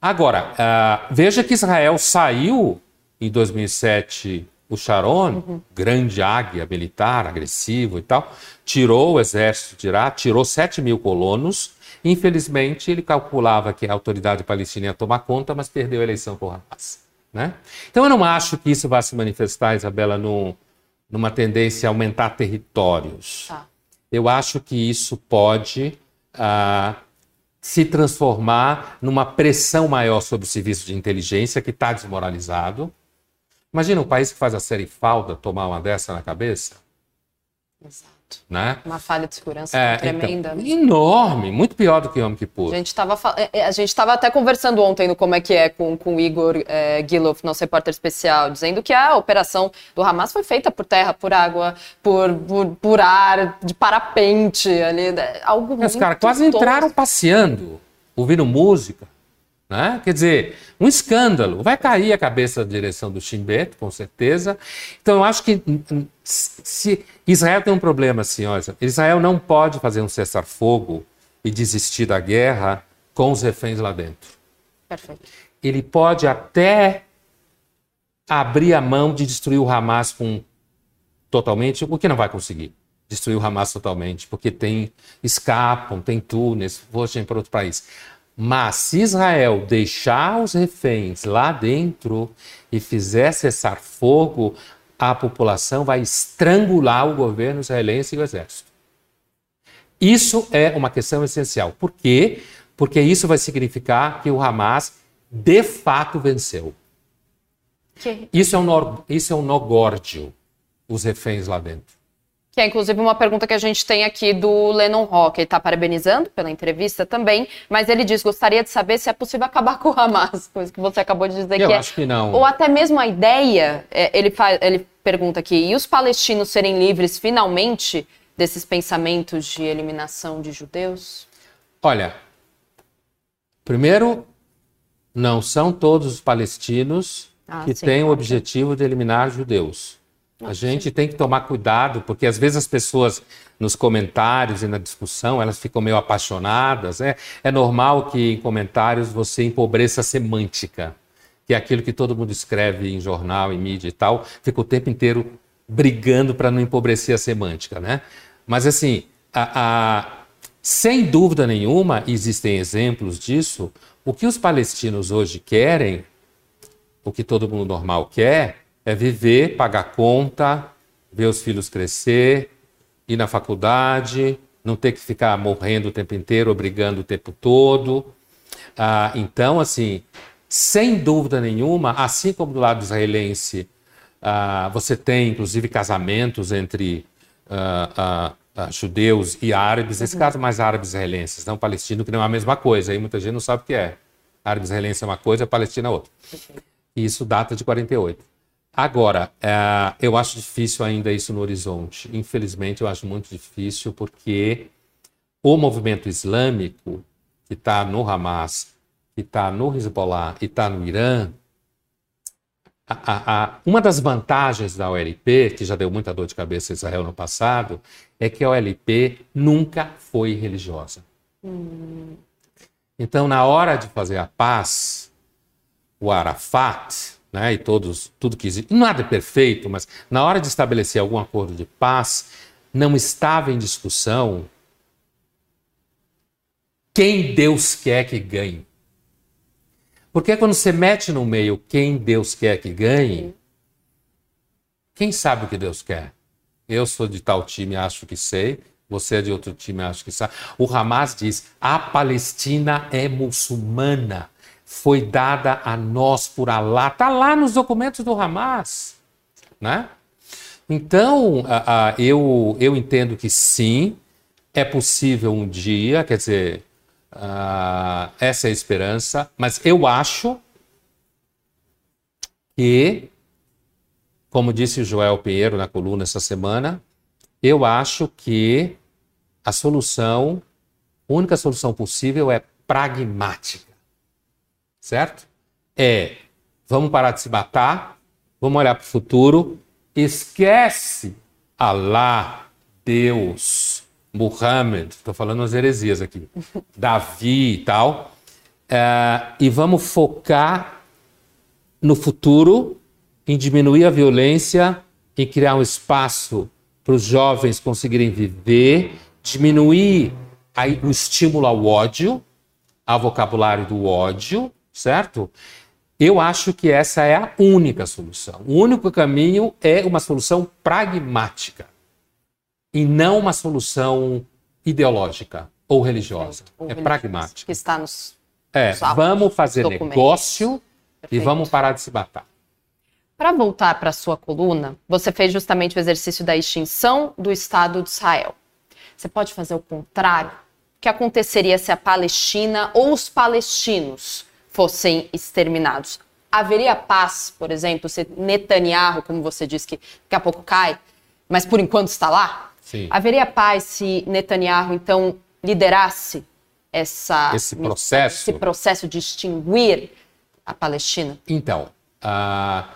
[0.00, 2.80] Agora, uh, veja que Israel saiu
[3.20, 5.60] em 2007 o Sharon, uhum.
[5.74, 8.30] grande águia militar, agressivo e tal,
[8.64, 11.72] tirou o exército de tirou 7 mil colonos.
[12.04, 16.46] Infelizmente, ele calculava que a autoridade palestina ia tomar conta, mas perdeu a eleição com
[16.46, 17.00] o Hamas.
[17.32, 17.54] Né?
[17.90, 20.56] Então, eu não acho que isso vá se manifestar, Isabela, no,
[21.10, 23.46] numa tendência a aumentar territórios.
[23.48, 23.66] Tá.
[24.10, 25.98] Eu acho que isso pode
[26.34, 26.96] uh,
[27.60, 32.92] se transformar numa pressão maior sobre o serviço de inteligência, que está desmoralizado
[33.72, 36.76] Imagina um país que faz a série falda tomar uma dessa na cabeça.
[37.84, 38.17] Exato.
[38.48, 38.78] Né?
[38.84, 40.54] Uma falha de segurança é, então, tremenda.
[40.56, 42.72] Então, enorme, muito pior do que o Yom Kippur.
[42.72, 45.54] A gente estava é, é, a gente estava até conversando ontem no Como é que
[45.54, 50.02] é com, com o Igor é, Gilov, nosso repórter especial, dizendo que a operação do
[50.02, 55.40] Hamas foi feita por terra, por água, por, por, por ar, de parapente, ali, né?
[55.44, 57.80] algo Os caras quase entraram passeando,
[58.16, 59.06] ouvindo música.
[59.68, 60.00] Né?
[60.02, 61.62] Quer dizer, um escândalo.
[61.62, 64.58] Vai cair a cabeça da direção do Chimbeto, com certeza.
[65.02, 69.38] Então, eu acho que hum, hum, se Israel tem um problema assim, olha, Israel não
[69.38, 71.04] pode fazer um cessar-fogo
[71.44, 74.30] e desistir da guerra com os reféns lá dentro.
[74.88, 75.20] Perfeito.
[75.62, 77.04] Ele pode até
[78.28, 80.42] abrir a mão de destruir o Hamas com
[81.30, 82.72] totalmente, o que não vai conseguir
[83.08, 84.92] destruir o Hamas totalmente, porque tem
[85.22, 87.84] escapam, tem túneis, fogem para outro país.
[88.40, 92.30] Mas se Israel deixar os reféns lá dentro
[92.70, 94.54] e fizer cessar fogo,
[94.96, 98.70] a população vai estrangular o governo israelense e o exército.
[100.00, 101.74] Isso é uma questão essencial.
[101.76, 102.44] Por quê?
[102.76, 104.92] Porque isso vai significar que o Hamas
[105.28, 106.72] de fato venceu.
[107.96, 108.28] Que...
[108.32, 109.04] Isso é um, no...
[109.08, 110.32] isso é um nogórdio,
[110.88, 111.97] os reféns lá dentro.
[112.52, 115.38] Que é inclusive uma pergunta que a gente tem aqui do Lennon Rock.
[115.38, 119.46] Ele está parabenizando pela entrevista também, mas ele diz: gostaria de saber se é possível
[119.46, 121.76] acabar com o Hamas, coisa que você acabou de dizer Eu que é.
[121.76, 122.32] acho que não.
[122.32, 126.78] Ou até mesmo a ideia, é, ele, faz, ele pergunta aqui: e os palestinos serem
[126.78, 131.26] livres finalmente desses pensamentos de eliminação de judeus?
[131.82, 132.14] Olha,
[133.64, 134.26] primeiro,
[135.14, 139.97] não são todos os palestinos ah, que sim, têm o objetivo de eliminar judeus.
[140.44, 143.20] A gente tem que tomar cuidado, porque às vezes as pessoas
[143.58, 147.00] nos comentários e na discussão, elas ficam meio apaixonadas.
[147.00, 150.94] É, é normal que em comentários você empobreça a semântica,
[151.44, 154.64] que é aquilo que todo mundo escreve em jornal, em mídia e tal, fica o
[154.64, 155.26] tempo inteiro
[155.66, 158.00] brigando para não empobrecer a semântica, né?
[158.46, 160.12] Mas assim, a, a,
[160.62, 163.72] sem dúvida nenhuma, existem exemplos disso.
[164.04, 166.04] O que os palestinos hoje querem,
[167.02, 170.66] o que todo mundo normal quer, é viver, pagar conta,
[171.12, 172.50] ver os filhos crescer,
[173.06, 178.06] ir na faculdade, não ter que ficar morrendo o tempo inteiro, brigando o tempo todo.
[178.74, 180.02] Ah, então, assim,
[180.48, 183.68] sem dúvida nenhuma, assim como do lado israelense,
[184.22, 187.04] ah, você tem inclusive casamentos entre
[187.50, 190.18] ah, ah judeus e árabes, esse uhum.
[190.18, 193.34] caso mais árabes israelenses, não palestino, que não é a mesma coisa, aí muita gente
[193.34, 193.98] não sabe o que é.
[194.42, 196.10] Árabe israelense é uma coisa, palestina é outra.
[196.96, 198.37] E isso data de 48.
[198.78, 202.08] Agora, é, eu acho difícil ainda isso no horizonte.
[202.16, 204.68] Infelizmente, eu acho muito difícil porque
[205.42, 207.04] o movimento islâmico
[207.48, 208.76] que está no Hamas,
[209.16, 211.28] que está no Hezbollah e está no Irã,
[212.86, 216.72] a, a, a, uma das vantagens da OLP, que já deu muita dor de cabeça
[216.72, 217.80] a Israel no passado,
[218.20, 221.04] é que a OLP nunca foi religiosa.
[221.42, 222.14] Hum.
[222.96, 225.10] Então, na hora de fazer a paz,
[225.98, 230.46] o Arafat, né, e todos, tudo que existe, nada é perfeito, mas na hora de
[230.46, 232.30] estabelecer algum acordo de paz,
[232.72, 234.48] não estava em discussão
[236.94, 238.66] quem Deus quer que ganhe.
[240.12, 243.34] Porque quando você mete no meio quem Deus quer que ganhe,
[244.94, 246.12] quem sabe o que Deus quer?
[246.68, 248.58] Eu sou de tal time, acho que sei.
[248.88, 250.32] Você é de outro time, acho que sabe.
[250.56, 254.28] O Hamas diz: a Palestina é muçulmana
[254.70, 256.88] foi dada a nós por Alá.
[256.88, 258.96] Está lá nos documentos do Hamas.
[259.58, 259.88] Né?
[260.68, 261.42] Então,
[261.96, 263.96] eu, eu entendo que sim,
[264.52, 266.64] é possível um dia, quer dizer,
[268.20, 270.38] essa é a esperança, mas eu acho
[272.54, 273.08] que,
[274.28, 276.82] como disse Joel Pinheiro na coluna essa semana,
[277.42, 278.76] eu acho que
[279.42, 280.42] a solução,
[281.08, 283.67] a única solução possível é pragmática.
[284.80, 285.26] Certo?
[285.76, 286.16] É,
[286.66, 287.98] vamos parar de se matar,
[288.40, 289.58] vamos olhar para o futuro,
[289.94, 291.14] esquece
[291.58, 292.46] Allah,
[292.84, 296.28] Deus, Muhammad, estou falando as heresias aqui,
[296.76, 298.12] Davi e tal,
[298.68, 300.82] é, e vamos focar
[301.80, 302.80] no futuro,
[303.26, 304.82] em diminuir a violência,
[305.16, 306.50] em criar um espaço
[306.82, 310.12] para os jovens conseguirem viver, diminuir
[310.56, 312.22] aí, o estímulo ao ódio,
[312.86, 315.30] ao vocabulário do ódio, certo?
[315.98, 318.42] Eu acho que essa é a única solução.
[318.46, 321.66] O único caminho é uma solução pragmática
[322.72, 324.24] e não uma solução
[324.64, 326.44] ideológica ou religiosa.
[326.68, 327.46] É pragmática.
[327.46, 328.16] Que está nos.
[328.52, 330.62] É, nos vamos fazer negócio
[331.00, 331.22] Perfeito.
[331.22, 332.24] e vamos parar de se matar.
[333.16, 337.82] Para voltar para a sua coluna, você fez justamente o exercício da extinção do Estado
[337.82, 338.36] de Israel.
[338.96, 340.30] Você pode fazer o contrário?
[340.30, 346.00] O que aconteceria se a Palestina ou os palestinos fossem exterminados?
[346.30, 350.78] Haveria paz, por exemplo, se Netanyahu, como você disse, que daqui a pouco cai,
[351.28, 352.52] mas por enquanto está lá?
[352.60, 352.86] Sim.
[352.90, 356.22] Haveria paz se Netanyahu, então, liderasse
[356.72, 358.16] essa, esse, processo?
[358.30, 359.90] esse processo de extinguir
[360.44, 361.18] a Palestina?
[361.26, 361.70] Então,
[362.04, 362.68] uh,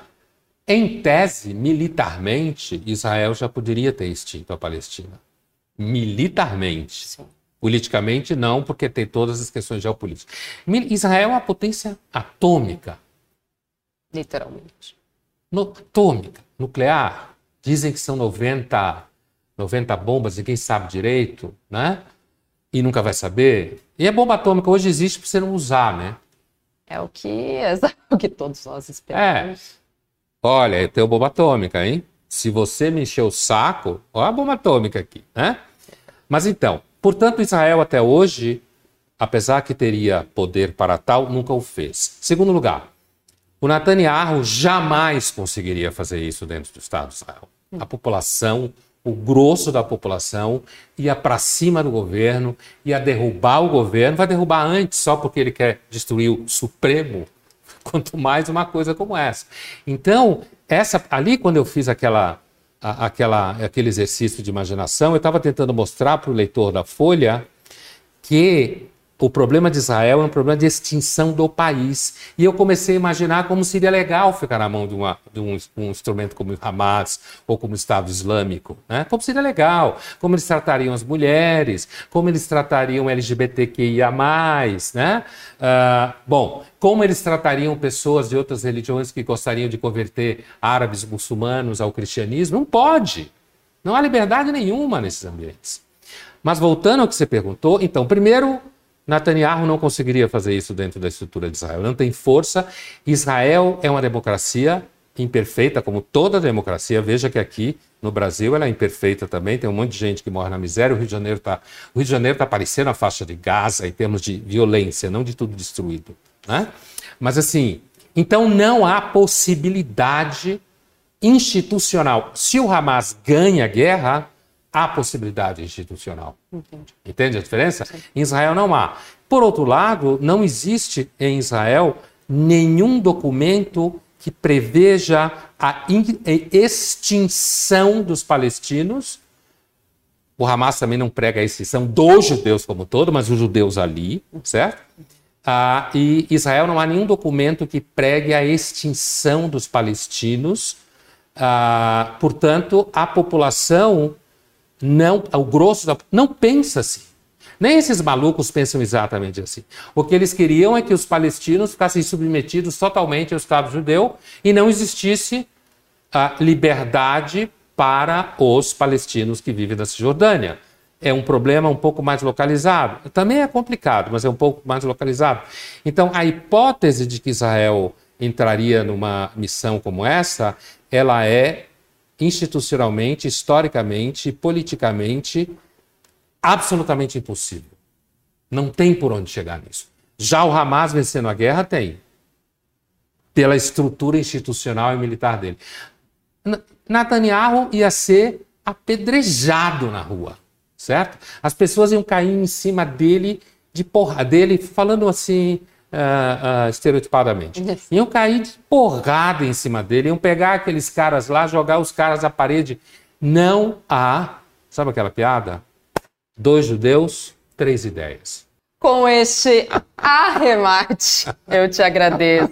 [0.67, 5.21] em tese, militarmente, Israel já poderia ter extinto a Palestina.
[5.77, 7.07] Militarmente.
[7.07, 7.27] Sim.
[7.63, 10.35] Politicamente, não, porque tem todas as questões geopolíticas.
[10.91, 12.99] Israel é uma potência atômica.
[14.13, 14.97] Literalmente.
[15.49, 17.37] No, atômica, nuclear.
[17.63, 19.07] Dizem que são 90
[19.57, 22.03] 90 bombas, ninguém sabe direito, né?
[22.73, 23.81] E nunca vai saber.
[23.97, 26.17] E a bomba atômica hoje existe para você não usar, né?
[26.85, 27.75] É o que, é
[28.11, 29.61] o que todos nós esperamos.
[29.61, 29.83] É.
[30.43, 32.03] Olha, eu tenho bomba atômica, hein?
[32.29, 35.61] Se você me encher o saco, olha a bomba atômica aqui, né?
[36.29, 38.63] Mas então, portanto, Israel até hoje,
[39.19, 42.17] apesar que teria poder para tal, nunca o fez.
[42.21, 42.93] Segundo lugar,
[43.61, 47.49] o Netanyahu jamais conseguiria fazer isso dentro do Estado de Israel.
[47.79, 48.73] A população
[49.05, 50.63] o grosso da população
[50.97, 55.51] ia para cima do governo, ia derrubar o governo, vai derrubar antes só porque ele
[55.51, 57.27] quer destruir o Supremo,
[57.83, 59.47] quanto mais uma coisa como essa.
[59.87, 62.41] Então, essa ali quando eu fiz aquela,
[62.83, 67.47] aquela aquele exercício de imaginação, eu estava tentando mostrar para o leitor da Folha
[68.21, 68.89] que
[69.23, 72.17] o problema de Israel é um problema de extinção do país.
[72.37, 75.57] E eu comecei a imaginar como seria legal ficar na mão de, uma, de um,
[75.77, 78.77] um, instrumento como o Hamas ou como o Estado Islâmico.
[78.89, 79.05] Né?
[79.05, 84.11] Como seria legal, como eles tratariam as mulheres, como eles tratariam LGBTQIA.
[84.93, 85.25] Né?
[85.61, 91.81] Uh, bom, como eles tratariam pessoas de outras religiões que gostariam de converter árabes muçulmanos
[91.81, 92.59] ao cristianismo?
[92.59, 93.31] Não pode.
[93.85, 95.81] Não há liberdade nenhuma nesses ambientes.
[96.43, 98.61] Mas voltando ao que você perguntou, então, primeiro,
[99.07, 101.83] Netanyahu não conseguiria fazer isso dentro da estrutura de Israel.
[101.83, 102.67] Não tem força.
[103.07, 104.83] Israel é uma democracia
[105.19, 107.03] imperfeita, como toda democracia.
[107.03, 109.59] Veja que aqui no Brasil ela é imperfeita também.
[109.59, 110.95] Tem um monte de gente que morre na miséria.
[110.95, 111.61] O Rio de Janeiro está
[111.97, 116.17] Janeiro tá parecendo a faixa de Gaza em termos de violência, não de tudo destruído.
[116.47, 116.69] Né?
[117.21, 117.81] Mas assim,
[118.15, 120.61] então não há possibilidade
[121.21, 122.33] institucional.
[122.35, 124.29] Se o Hamas ganha a guerra,
[124.73, 126.37] há possibilidade institucional.
[126.53, 126.95] Entendi.
[127.05, 127.85] Entende a diferença?
[127.85, 127.99] Sim.
[128.17, 128.97] Em Israel não há.
[129.29, 131.99] Por outro lado, não existe em Israel
[132.29, 135.85] nenhum documento que preveja a
[136.53, 139.21] extinção dos palestinos.
[140.39, 144.25] O Hamas também não prega a extinção dos judeus como todo, mas os judeus ali,
[144.43, 144.83] certo?
[145.45, 150.77] Ah, e Israel não há nenhum documento que pregue a extinção dos palestinos.
[151.35, 154.15] Ah, portanto, a população
[154.83, 157.03] não, o grosso da, não pensa assim.
[157.59, 159.63] Nem esses malucos pensam exatamente assim.
[159.95, 164.53] O que eles queriam é que os palestinos ficassem submetidos totalmente ao Estado judeu e
[164.53, 165.47] não existisse
[166.13, 170.59] a liberdade para os palestinos que vivem na Cisjordânia.
[171.01, 173.09] É um problema um pouco mais localizado.
[173.11, 175.43] Também é complicado, mas é um pouco mais localizado.
[175.85, 180.57] Então, a hipótese de que Israel entraria numa missão como essa,
[180.91, 181.67] ela é
[182.25, 185.49] institucionalmente, historicamente, politicamente,
[186.43, 187.71] absolutamente impossível.
[188.51, 189.89] Não tem por onde chegar nisso.
[190.19, 191.99] Já o Hamas vencendo a guerra tem.
[193.33, 195.57] Pela estrutura institucional e militar dele.
[196.89, 200.39] Netanyahu ia ser apedrejado na rua,
[200.77, 201.19] certo?
[201.43, 203.41] As pessoas iam cair em cima dele,
[203.73, 205.61] de porra dele, falando assim,
[205.93, 207.63] uh, uh, estereotipadamente.
[207.91, 212.25] Iam cair de porrada em cima dele, iam pegar aqueles caras lá, jogar os caras
[212.25, 212.81] à parede.
[213.21, 214.39] Não há,
[214.69, 215.63] sabe aquela piada?
[216.37, 218.51] Dois judeus, três ideias
[218.83, 221.29] com este arremate.
[221.49, 222.51] Eu te agradeço,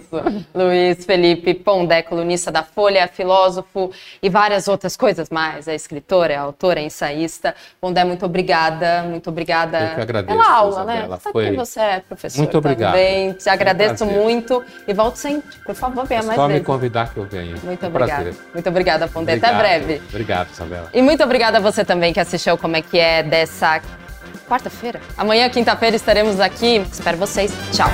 [0.55, 3.91] Luiz Felipe Pondé, colunista da Folha, filósofo
[4.23, 5.67] e várias outras coisas mais.
[5.67, 7.53] É escritora, é autora, é ensaísta.
[7.81, 11.07] Pondé, muito obrigada, muito obrigada Eu que agradeço, pela aula, Isabela.
[11.09, 11.19] né?
[11.21, 11.49] Sabe Foi...
[11.49, 12.91] que você é professor muito obrigado.
[12.93, 13.33] também.
[13.33, 15.57] Te agradeço um muito e volte sempre.
[15.65, 16.61] Por favor, venha é mais só vezes.
[16.61, 17.57] me convidar que eu venho.
[17.61, 18.23] Muito um obrigada.
[18.23, 18.41] Prazer.
[18.53, 19.33] Muito obrigada, Pondé.
[19.33, 19.53] Obrigado.
[19.53, 20.01] Até breve.
[20.07, 20.89] Obrigado, Isabela.
[20.93, 23.81] E muito obrigada a você também que assistiu Como é que é dessa
[24.51, 24.99] quarta-feira.
[25.17, 26.83] Amanhã, quinta-feira, estaremos aqui.
[26.91, 27.53] Espero vocês.
[27.71, 27.89] Tchau.